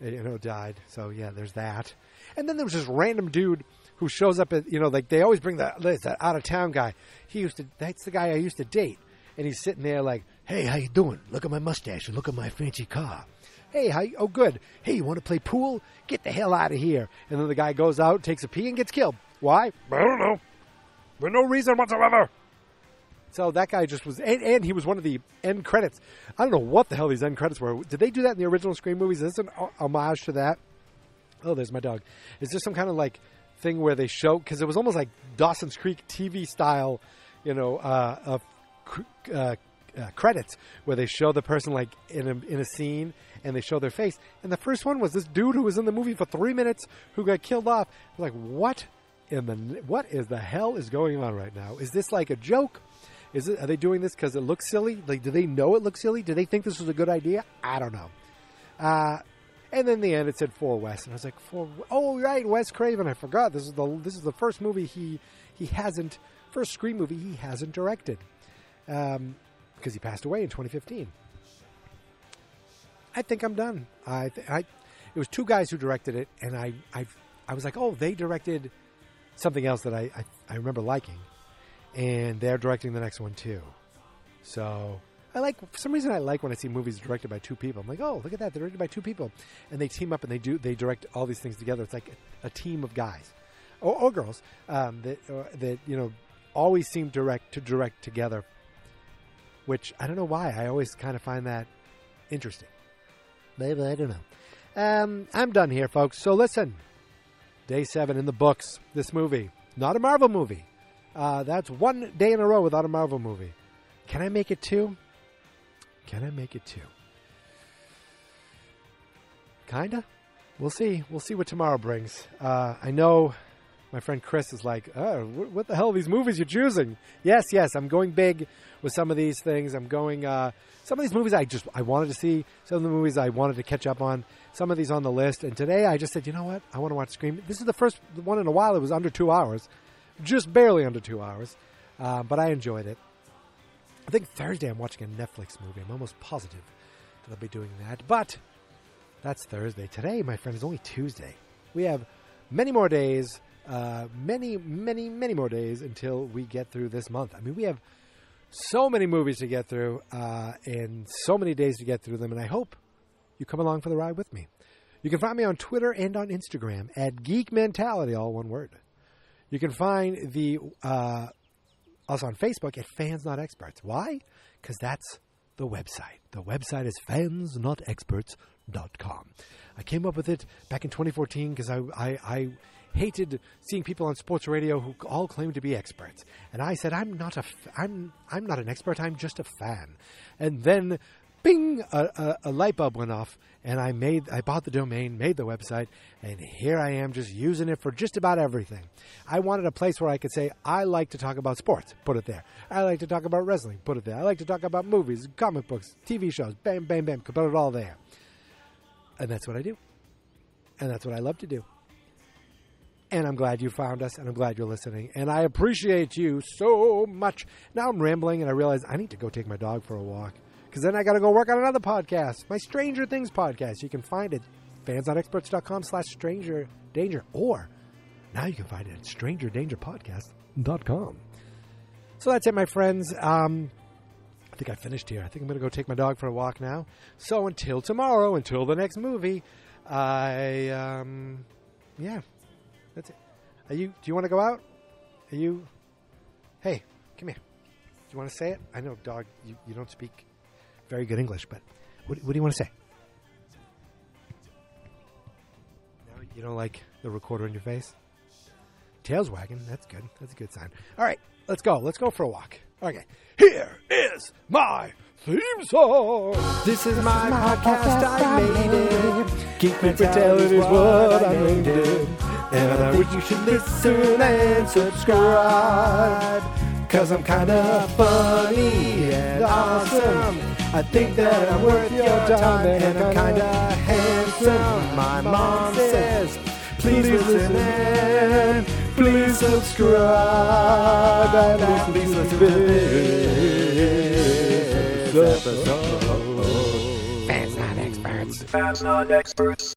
you 0.00 0.22
know 0.22 0.38
died. 0.38 0.80
So 0.88 1.10
yeah, 1.10 1.30
there's 1.30 1.52
that. 1.52 1.92
And 2.36 2.48
then 2.48 2.56
there 2.56 2.66
was 2.66 2.74
this 2.74 2.86
random 2.86 3.30
dude 3.30 3.64
who 3.96 4.08
shows 4.08 4.38
up 4.38 4.52
at 4.52 4.70
you 4.70 4.80
know 4.80 4.88
like 4.88 5.08
they 5.08 5.22
always 5.22 5.40
bring 5.40 5.56
that 5.56 5.80
that 5.80 6.16
out 6.20 6.36
of 6.36 6.42
town 6.42 6.70
guy. 6.70 6.94
He 7.26 7.40
used 7.40 7.56
to 7.58 7.66
that's 7.78 8.04
the 8.04 8.10
guy 8.10 8.30
I 8.30 8.36
used 8.36 8.56
to 8.58 8.64
date, 8.64 8.98
and 9.36 9.46
he's 9.46 9.62
sitting 9.62 9.82
there 9.82 10.02
like, 10.02 10.24
hey, 10.44 10.64
how 10.64 10.76
you 10.76 10.88
doing? 10.88 11.20
Look 11.30 11.44
at 11.44 11.50
my 11.50 11.58
mustache 11.58 12.06
and 12.06 12.16
look 12.16 12.28
at 12.28 12.34
my 12.34 12.48
fancy 12.48 12.84
car. 12.84 13.24
Hey, 13.70 13.88
how 13.88 14.00
you, 14.00 14.14
oh 14.18 14.28
good. 14.28 14.60
Hey, 14.82 14.94
you 14.94 15.04
want 15.04 15.18
to 15.18 15.24
play 15.24 15.38
pool? 15.38 15.82
Get 16.06 16.24
the 16.24 16.32
hell 16.32 16.54
out 16.54 16.72
of 16.72 16.78
here! 16.78 17.08
And 17.28 17.38
then 17.38 17.48
the 17.48 17.54
guy 17.54 17.72
goes 17.74 18.00
out, 18.00 18.22
takes 18.22 18.44
a 18.44 18.48
pee, 18.48 18.68
and 18.68 18.76
gets 18.76 18.90
killed. 18.90 19.16
Why? 19.40 19.72
I 19.90 19.98
don't 19.98 20.18
know. 20.18 20.40
For 21.20 21.30
no 21.30 21.42
reason 21.42 21.76
whatsoever. 21.76 22.30
So 23.30 23.50
that 23.50 23.68
guy 23.68 23.86
just 23.86 24.06
was, 24.06 24.20
and, 24.20 24.42
and 24.42 24.64
he 24.64 24.72
was 24.72 24.86
one 24.86 24.98
of 24.98 25.04
the 25.04 25.20
end 25.44 25.64
credits. 25.64 26.00
I 26.38 26.44
don't 26.44 26.52
know 26.52 26.58
what 26.58 26.88
the 26.88 26.96
hell 26.96 27.08
these 27.08 27.22
end 27.22 27.36
credits 27.36 27.60
were. 27.60 27.82
Did 27.84 28.00
they 28.00 28.10
do 28.10 28.22
that 28.22 28.32
in 28.32 28.38
the 28.38 28.46
original 28.46 28.74
Scream 28.74 28.98
movies? 28.98 29.22
Is 29.22 29.34
this 29.34 29.46
an 29.46 29.50
homage 29.78 30.22
to 30.22 30.32
that? 30.32 30.58
Oh, 31.44 31.54
there's 31.54 31.70
my 31.72 31.80
dog. 31.80 32.02
Is 32.40 32.48
there 32.50 32.60
some 32.60 32.74
kind 32.74 32.88
of 32.88 32.96
like 32.96 33.20
thing 33.60 33.80
where 33.80 33.94
they 33.94 34.06
show? 34.06 34.38
Because 34.38 34.60
it 34.60 34.66
was 34.66 34.76
almost 34.76 34.96
like 34.96 35.08
Dawson's 35.36 35.76
Creek 35.76 36.06
TV 36.08 36.46
style, 36.46 37.00
you 37.44 37.54
know, 37.54 37.76
uh, 37.76 38.18
of 38.24 38.42
cr- 38.84 39.02
uh, 39.32 39.56
uh, 39.96 40.10
credits 40.14 40.56
where 40.84 40.96
they 40.96 41.06
show 41.06 41.32
the 41.32 41.42
person 41.42 41.72
like 41.72 41.90
in 42.08 42.28
a, 42.28 42.52
in 42.52 42.60
a 42.60 42.64
scene 42.64 43.12
and 43.44 43.54
they 43.54 43.60
show 43.60 43.78
their 43.78 43.90
face. 43.90 44.18
And 44.42 44.50
the 44.50 44.56
first 44.56 44.84
one 44.84 45.00
was 45.00 45.12
this 45.12 45.24
dude 45.24 45.54
who 45.54 45.62
was 45.62 45.78
in 45.78 45.84
the 45.84 45.92
movie 45.92 46.14
for 46.14 46.24
three 46.24 46.54
minutes 46.54 46.86
who 47.14 47.24
got 47.24 47.42
killed 47.42 47.68
off. 47.68 47.88
Like, 48.16 48.32
what? 48.32 48.86
In 49.30 49.46
the 49.46 49.82
what 49.86 50.06
is 50.10 50.26
the 50.26 50.38
hell 50.38 50.76
is 50.76 50.90
going 50.90 51.22
on 51.22 51.34
right 51.34 51.54
now? 51.54 51.76
Is 51.78 51.90
this 51.90 52.12
like 52.12 52.30
a 52.30 52.36
joke? 52.36 52.80
Is 53.32 53.48
it? 53.48 53.60
Are 53.60 53.66
they 53.66 53.76
doing 53.76 54.00
this 54.00 54.14
because 54.14 54.34
it 54.36 54.40
looks 54.40 54.70
silly? 54.70 55.02
Like, 55.06 55.22
do 55.22 55.30
they 55.30 55.46
know 55.46 55.74
it 55.76 55.82
looks 55.82 56.00
silly? 56.00 56.22
Do 56.22 56.34
they 56.34 56.44
think 56.44 56.64
this 56.64 56.78
was 56.80 56.88
a 56.88 56.94
good 56.94 57.08
idea? 57.08 57.44
I 57.62 57.78
don't 57.78 57.92
know. 57.92 58.10
Uh, 58.78 59.18
and 59.70 59.86
then 59.86 60.00
the 60.00 60.14
end, 60.14 60.28
it 60.28 60.38
said 60.38 60.52
for 60.54 60.78
Wes, 60.80 61.04
and 61.04 61.12
I 61.12 61.14
was 61.14 61.24
like, 61.24 61.38
for 61.40 61.68
oh 61.90 62.18
right, 62.18 62.46
Wes 62.46 62.70
Craven. 62.70 63.06
I 63.06 63.14
forgot 63.14 63.52
this 63.52 63.64
is 63.64 63.72
the 63.72 63.86
this 64.02 64.14
is 64.14 64.22
the 64.22 64.32
first 64.32 64.60
movie 64.60 64.86
he 64.86 65.20
he 65.54 65.66
hasn't 65.66 66.18
first 66.50 66.72
screen 66.72 66.96
movie 66.96 67.18
he 67.18 67.34
hasn't 67.36 67.72
directed 67.72 68.18
um, 68.88 69.36
because 69.76 69.92
he 69.92 69.98
passed 69.98 70.24
away 70.24 70.42
in 70.42 70.48
2015. 70.48 71.06
I 73.14 73.22
think 73.22 73.42
I'm 73.42 73.54
done. 73.54 73.86
I, 74.06 74.28
th- 74.30 74.48
I 74.48 74.60
it 74.60 75.18
was 75.18 75.28
two 75.28 75.44
guys 75.44 75.70
who 75.70 75.76
directed 75.76 76.14
it, 76.14 76.28
and 76.40 76.56
I 76.56 76.72
I 76.94 77.06
I 77.46 77.54
was 77.54 77.64
like, 77.64 77.76
oh, 77.76 77.92
they 77.92 78.14
directed 78.14 78.70
something 79.38 79.66
else 79.66 79.82
that 79.82 79.94
I 79.94 80.10
I, 80.16 80.24
I 80.48 80.56
remember 80.56 80.80
liking, 80.80 81.18
and 81.94 82.40
they're 82.40 82.58
directing 82.58 82.92
the 82.92 83.00
next 83.00 83.20
one 83.20 83.34
too. 83.34 83.60
So 84.42 85.00
I 85.34 85.40
like 85.40 85.58
for 85.60 85.78
some 85.78 85.92
reason 85.92 86.10
I 86.10 86.18
like 86.18 86.42
when 86.42 86.52
I 86.52 86.54
see 86.54 86.68
movies 86.68 86.98
directed 86.98 87.28
by 87.28 87.38
two 87.38 87.56
people. 87.56 87.82
I'm 87.82 87.88
like, 87.88 88.00
oh, 88.00 88.20
look 88.24 88.32
at 88.32 88.38
that, 88.40 88.52
they're 88.52 88.60
directed 88.60 88.78
by 88.78 88.86
two 88.86 89.02
people, 89.02 89.30
and 89.70 89.80
they 89.80 89.88
team 89.88 90.12
up 90.12 90.22
and 90.22 90.32
they 90.32 90.38
do 90.38 90.58
they 90.58 90.74
direct 90.74 91.06
all 91.14 91.26
these 91.26 91.40
things 91.40 91.56
together. 91.56 91.82
It's 91.82 91.92
like 91.94 92.10
a, 92.42 92.46
a 92.46 92.50
team 92.50 92.84
of 92.84 92.94
guys 92.94 93.32
or, 93.80 93.94
or 93.94 94.10
girls 94.10 94.42
um, 94.68 95.02
that 95.02 95.18
or, 95.30 95.46
that 95.58 95.78
you 95.86 95.96
know 95.96 96.12
always 96.54 96.88
seem 96.88 97.08
direct 97.08 97.54
to 97.54 97.60
direct 97.60 98.02
together. 98.02 98.44
Which 99.66 99.92
I 100.00 100.06
don't 100.06 100.16
know 100.16 100.24
why 100.24 100.50
I 100.56 100.66
always 100.68 100.94
kind 100.94 101.14
of 101.14 101.20
find 101.20 101.46
that 101.46 101.66
interesting. 102.30 102.68
Maybe 103.58 103.82
I 103.82 103.94
don't 103.94 104.08
know. 104.08 104.16
Um, 104.76 105.28
I'm 105.34 105.52
done 105.52 105.70
here, 105.70 105.88
folks. 105.88 106.22
So 106.22 106.32
listen, 106.32 106.74
day 107.68 107.84
seven 107.84 108.16
in 108.16 108.26
the 108.26 108.32
books. 108.32 108.80
This 108.94 109.12
movie, 109.12 109.50
not 109.76 109.94
a 109.94 110.00
Marvel 110.00 110.28
movie. 110.28 110.64
Uh, 111.14 111.44
that's 111.44 111.70
one 111.70 112.12
day 112.16 112.32
in 112.32 112.40
a 112.40 112.46
row 112.46 112.60
without 112.60 112.84
a 112.84 112.88
Marvel 112.88 113.20
movie. 113.20 113.52
Can 114.08 114.22
I 114.22 114.28
make 114.28 114.50
it 114.50 114.60
two? 114.60 114.96
Can 116.06 116.24
I 116.24 116.30
make 116.30 116.56
it 116.56 116.64
two? 116.66 116.80
Kinda. 119.68 120.02
We'll 120.58 120.70
see. 120.70 121.04
We'll 121.10 121.20
see 121.20 121.34
what 121.34 121.46
tomorrow 121.46 121.78
brings. 121.78 122.26
Uh, 122.40 122.74
I 122.82 122.90
know 122.90 123.34
my 123.92 124.00
friend 124.00 124.22
Chris 124.22 124.52
is 124.52 124.64
like, 124.64 124.90
oh, 124.96 125.24
what 125.24 125.66
the 125.66 125.74
hell 125.74 125.90
are 125.90 125.92
these 125.94 126.08
movies 126.08 126.38
you're 126.38 126.44
choosing? 126.46 126.96
Yes, 127.22 127.44
yes, 127.52 127.74
I'm 127.74 127.88
going 127.88 128.10
big 128.10 128.46
with 128.82 128.92
some 128.94 129.10
of 129.10 129.16
these 129.16 129.40
things. 129.42 129.74
I'm 129.74 129.86
going, 129.86 130.26
uh, 130.26 130.50
some 130.84 130.98
of 130.98 131.02
these 131.02 131.14
movies 131.14 131.32
I 131.32 131.44
just, 131.44 131.66
I 131.74 131.82
wanted 131.82 132.08
to 132.08 132.14
see. 132.14 132.44
Some 132.64 132.78
of 132.78 132.82
the 132.82 132.90
movies 132.90 133.16
I 133.16 133.30
wanted 133.30 133.56
to 133.56 133.62
catch 133.62 133.86
up 133.86 134.02
on. 134.02 134.24
Some 134.52 134.70
of 134.70 134.76
these 134.76 134.90
on 134.90 135.02
the 135.02 135.10
list. 135.10 135.42
And 135.42 135.56
today 135.56 135.86
I 135.86 135.96
just 135.96 136.12
said, 136.12 136.26
you 136.26 136.32
know 136.32 136.44
what? 136.44 136.62
I 136.72 136.78
want 136.78 136.90
to 136.90 136.96
watch 136.96 137.10
Scream. 137.10 137.42
This 137.48 137.60
is 137.60 137.66
the 137.66 137.72
first 137.72 137.98
one 138.24 138.38
in 138.38 138.46
a 138.46 138.50
while 138.50 138.74
that 138.74 138.80
was 138.80 138.92
under 138.92 139.10
two 139.10 139.30
hours. 139.30 139.68
Just 140.22 140.52
barely 140.52 140.84
under 140.84 141.00
two 141.00 141.22
hours. 141.22 141.56
Uh, 141.98 142.22
but 142.22 142.38
I 142.38 142.50
enjoyed 142.50 142.86
it. 142.86 142.98
I 144.06 144.10
think 144.10 144.28
Thursday 144.28 144.68
I'm 144.68 144.78
watching 144.78 145.04
a 145.04 145.22
Netflix 145.22 145.60
movie. 145.60 145.80
I'm 145.84 145.90
almost 145.90 146.18
positive 146.20 146.62
that 147.24 147.34
I'll 147.34 147.40
be 147.40 147.48
doing 147.48 147.70
that. 147.86 148.02
But 148.06 148.36
that's 149.22 149.44
Thursday. 149.46 149.86
Today, 149.86 150.22
my 150.22 150.36
friend, 150.36 150.56
is 150.56 150.64
only 150.64 150.78
Tuesday. 150.78 151.34
We 151.74 151.84
have 151.84 152.06
many 152.50 152.72
more 152.72 152.88
days, 152.88 153.40
uh, 153.68 154.06
many, 154.24 154.56
many, 154.56 155.08
many 155.08 155.34
more 155.34 155.48
days 155.48 155.82
until 155.82 156.24
we 156.26 156.44
get 156.44 156.70
through 156.70 156.88
this 156.88 157.10
month. 157.10 157.34
I 157.36 157.40
mean, 157.40 157.54
we 157.54 157.64
have 157.64 157.80
so 158.50 158.88
many 158.88 159.06
movies 159.06 159.38
to 159.38 159.46
get 159.46 159.66
through 159.66 160.02
uh, 160.10 160.52
and 160.64 161.06
so 161.24 161.36
many 161.36 161.54
days 161.54 161.76
to 161.78 161.84
get 161.84 162.02
through 162.02 162.16
them, 162.16 162.32
and 162.32 162.40
I 162.40 162.46
hope 162.46 162.74
you 163.38 163.46
come 163.46 163.60
along 163.60 163.82
for 163.82 163.90
the 163.90 163.96
ride 163.96 164.16
with 164.16 164.32
me. 164.32 164.48
You 165.02 165.10
can 165.10 165.18
find 165.18 165.36
me 165.36 165.44
on 165.44 165.56
Twitter 165.56 165.92
and 165.92 166.16
on 166.16 166.28
Instagram 166.28 166.88
at 166.96 167.22
Geek 167.22 167.52
Mentality, 167.52 168.14
all 168.14 168.32
one 168.32 168.48
word. 168.48 168.70
You 169.50 169.58
can 169.58 169.70
find 169.70 170.32
the 170.32 170.58
uh, 170.82 171.28
us 172.08 172.22
on 172.22 172.34
Facebook 172.34 172.78
at 172.78 172.86
Fans 172.96 173.24
Not 173.24 173.38
Experts. 173.38 173.84
Why? 173.84 174.20
Because 174.60 174.76
that's 174.78 175.20
the 175.56 175.66
website. 175.66 176.18
The 176.32 176.42
website 176.42 176.86
is 176.86 176.98
fansnotexperts.com. 177.08 179.24
I 179.76 179.82
came 179.82 180.06
up 180.06 180.16
with 180.16 180.28
it 180.28 180.44
back 180.68 180.84
in 180.84 180.90
2014 180.90 181.50
because 181.50 181.70
I, 181.70 181.78
I, 181.96 182.18
I 182.24 182.48
hated 182.98 183.40
seeing 183.70 183.82
people 183.84 184.06
on 184.06 184.16
sports 184.16 184.48
radio 184.48 184.80
who 184.80 184.94
all 185.06 185.28
claimed 185.28 185.54
to 185.54 185.60
be 185.60 185.74
experts, 185.74 186.24
and 186.52 186.60
I 186.60 186.74
said 186.74 186.92
I'm 186.92 187.16
not 187.16 187.36
a 187.36 187.40
f- 187.40 187.68
I'm 187.76 188.12
I'm 188.30 188.44
not 188.44 188.58
an 188.58 188.68
expert. 188.68 189.00
I'm 189.00 189.16
just 189.16 189.38
a 189.38 189.44
fan. 189.44 189.96
And 190.38 190.62
then, 190.62 190.98
bing, 191.42 191.82
a, 191.92 192.08
a, 192.16 192.36
a 192.44 192.52
light 192.52 192.76
bulb 192.76 192.96
went 192.96 193.12
off, 193.12 193.38
and 193.64 193.80
I 193.80 193.92
made 193.92 194.28
I 194.30 194.40
bought 194.40 194.64
the 194.64 194.70
domain, 194.70 195.16
made 195.16 195.36
the 195.36 195.46
website, 195.46 195.86
and 196.22 196.40
here 196.40 196.78
I 196.78 196.90
am 196.90 197.12
just 197.12 197.32
using 197.32 197.68
it 197.68 197.80
for 197.80 197.92
just 197.92 198.16
about 198.16 198.38
everything. 198.38 198.82
I 199.26 199.38
wanted 199.40 199.66
a 199.66 199.72
place 199.72 200.00
where 200.00 200.10
I 200.10 200.18
could 200.18 200.32
say 200.32 200.50
I 200.64 200.84
like 200.84 201.10
to 201.10 201.18
talk 201.18 201.38
about 201.38 201.56
sports, 201.56 201.94
put 202.04 202.16
it 202.16 202.26
there. 202.26 202.42
I 202.70 202.82
like 202.82 202.98
to 203.00 203.06
talk 203.06 203.24
about 203.24 203.46
wrestling, 203.46 203.78
put 203.84 203.96
it 203.96 204.04
there. 204.04 204.16
I 204.16 204.22
like 204.22 204.38
to 204.38 204.44
talk 204.44 204.64
about 204.64 204.84
movies, 204.84 205.28
comic 205.36 205.68
books, 205.68 205.94
TV 206.06 206.32
shows, 206.32 206.54
bam, 206.64 206.84
bam, 206.84 207.04
bam, 207.04 207.20
could 207.20 207.34
put 207.34 207.48
it 207.48 207.54
all 207.54 207.70
there. 207.70 207.96
And 209.20 209.28
that's 209.28 209.46
what 209.46 209.56
I 209.56 209.62
do. 209.62 209.76
And 210.80 210.90
that's 210.90 211.04
what 211.06 211.14
I 211.14 211.18
love 211.18 211.38
to 211.38 211.46
do. 211.46 211.64
And 213.10 213.26
I'm 213.26 213.36
glad 213.36 213.62
you 213.62 213.70
found 213.70 214.02
us, 214.02 214.18
and 214.18 214.28
I'm 214.28 214.34
glad 214.34 214.58
you're 214.58 214.66
listening. 214.66 215.10
And 215.14 215.30
I 215.30 215.40
appreciate 215.42 216.14
you 216.16 216.42
so 216.56 217.06
much. 217.06 217.46
Now 217.74 217.88
I'm 217.88 218.02
rambling, 218.02 218.42
and 218.42 218.50
I 218.50 218.52
realize 218.52 218.84
I 218.86 218.98
need 218.98 219.08
to 219.10 219.16
go 219.16 219.30
take 219.30 219.46
my 219.46 219.56
dog 219.56 219.82
for 219.82 219.96
a 219.96 220.02
walk. 220.02 220.34
Because 220.66 220.82
then 220.82 220.94
I 220.94 221.02
got 221.02 221.14
to 221.14 221.20
go 221.20 221.30
work 221.30 221.48
on 221.48 221.56
another 221.58 221.80
podcast, 221.80 222.44
my 222.50 222.58
Stranger 222.58 223.06
Things 223.06 223.30
podcast. 223.30 223.82
You 223.82 223.88
can 223.88 224.02
find 224.02 224.34
it 224.34 224.42
fansnotexperts.com 224.84 225.84
slash 225.84 226.04
stranger 226.06 226.68
danger. 226.92 227.24
Or 227.32 227.70
now 228.34 228.44
you 228.44 228.54
can 228.54 228.66
find 228.66 228.86
it 228.86 228.92
at 228.92 229.02
strangerdangerpodcast.com. 229.02 231.16
So 232.18 232.30
that's 232.30 232.46
it, 232.46 232.54
my 232.54 232.66
friends. 232.66 233.14
Um, 233.18 233.70
I 234.52 234.56
think 234.56 234.70
I 234.70 234.74
finished 234.74 235.08
here. 235.08 235.22
I 235.24 235.28
think 235.28 235.42
I'm 235.42 235.48
going 235.48 235.58
to 235.58 235.64
go 235.64 235.68
take 235.68 235.88
my 235.88 235.94
dog 235.94 236.18
for 236.18 236.26
a 236.26 236.32
walk 236.32 236.60
now. 236.60 236.86
So 237.16 237.46
until 237.46 237.80
tomorrow, 237.80 238.34
until 238.34 238.66
the 238.66 238.76
next 238.76 238.96
movie, 238.96 239.42
I, 239.88 240.68
um, 240.70 241.44
yeah, 241.98 242.20
that's 242.98 243.10
it. 243.10 243.16
Are 243.70 243.76
you, 243.76 243.86
do 243.88 244.06
you 244.06 244.14
want 244.14 244.24
to 244.24 244.28
go 244.28 244.40
out? 244.40 244.60
Are 245.30 245.36
you, 245.36 245.64
hey, 246.62 246.82
come 247.16 247.28
here. 247.28 247.36
Do 247.36 248.12
you 248.12 248.18
want 248.18 248.28
to 248.28 248.36
say 248.36 248.50
it? 248.50 248.60
I 248.74 248.80
know, 248.80 248.96
dog, 249.04 249.24
you, 249.46 249.56
you 249.68 249.74
don't 249.74 249.88
speak 249.88 250.26
very 250.88 251.06
good 251.06 251.20
English, 251.20 251.46
but 251.46 251.60
what, 252.08 252.18
what 252.24 252.32
do 252.32 252.36
you 252.36 252.42
want 252.42 252.56
to 252.56 252.64
say? 252.64 252.70
No, 256.08 256.22
you 256.34 256.42
don't 256.42 256.56
like 256.56 256.82
the 257.02 257.10
recorder 257.10 257.46
in 257.46 257.52
your 257.52 257.62
face? 257.62 257.94
Tails 259.04 259.30
wagging. 259.30 259.60
That's 259.68 259.86
good. 259.86 260.02
That's 260.20 260.32
a 260.32 260.36
good 260.36 260.52
sign. 260.52 260.70
All 260.98 261.04
right, 261.04 261.20
let's 261.46 261.62
go. 261.62 261.78
Let's 261.78 261.98
go 261.98 262.10
for 262.10 262.24
a 262.24 262.28
walk. 262.28 262.58
Okay. 262.82 263.04
Here 263.38 263.78
is 263.88 264.32
my 264.48 264.92
theme 265.18 265.38
song. 265.66 266.32
This 266.64 266.84
is 266.84 266.96
my 267.04 267.30
podcast. 267.30 268.02
I 268.02 268.42
made 268.42 268.74
it. 268.74 269.60
Geek 269.60 269.82
Mentality 269.82 270.56
is 270.56 270.64
what 270.64 271.24
I 271.24 271.32
named 271.34 271.66
it. 271.68 272.27
And 272.50 272.82
I 272.82 272.96
wish 272.96 273.12
you 273.12 273.20
should 273.20 273.44
listen 273.44 274.22
and 274.22 274.68
subscribe. 274.68 276.42
Cause 276.88 277.12
I'm 277.12 277.22
kinda 277.22 277.86
funny 277.96 279.12
and 279.12 279.44
awesome. 279.44 280.40
I 280.72 280.82
think 280.82 281.14
that 281.16 281.52
I'm 281.52 281.62
worth 281.62 281.92
your 281.92 282.06
time 282.38 282.66
and 282.66 282.98
I'm 282.98 283.12
kinda 283.12 283.44
handsome. 283.84 284.96
My 284.96 285.20
mom 285.20 285.74
says, 285.74 286.38
please 286.78 287.10
listen 287.10 287.54
and 287.54 288.66
please 288.96 289.38
subscribe. 289.38 291.34
And 291.34 291.92
please 291.92 292.14
listen 292.14 292.38
to 292.38 292.46
this 295.12 295.46
episode. 295.46 297.26
Fans 297.26 297.56
not 297.56 297.76
experts. 297.78 298.42
Fans 298.44 298.82
not 298.82 299.10
experts. 299.10 299.74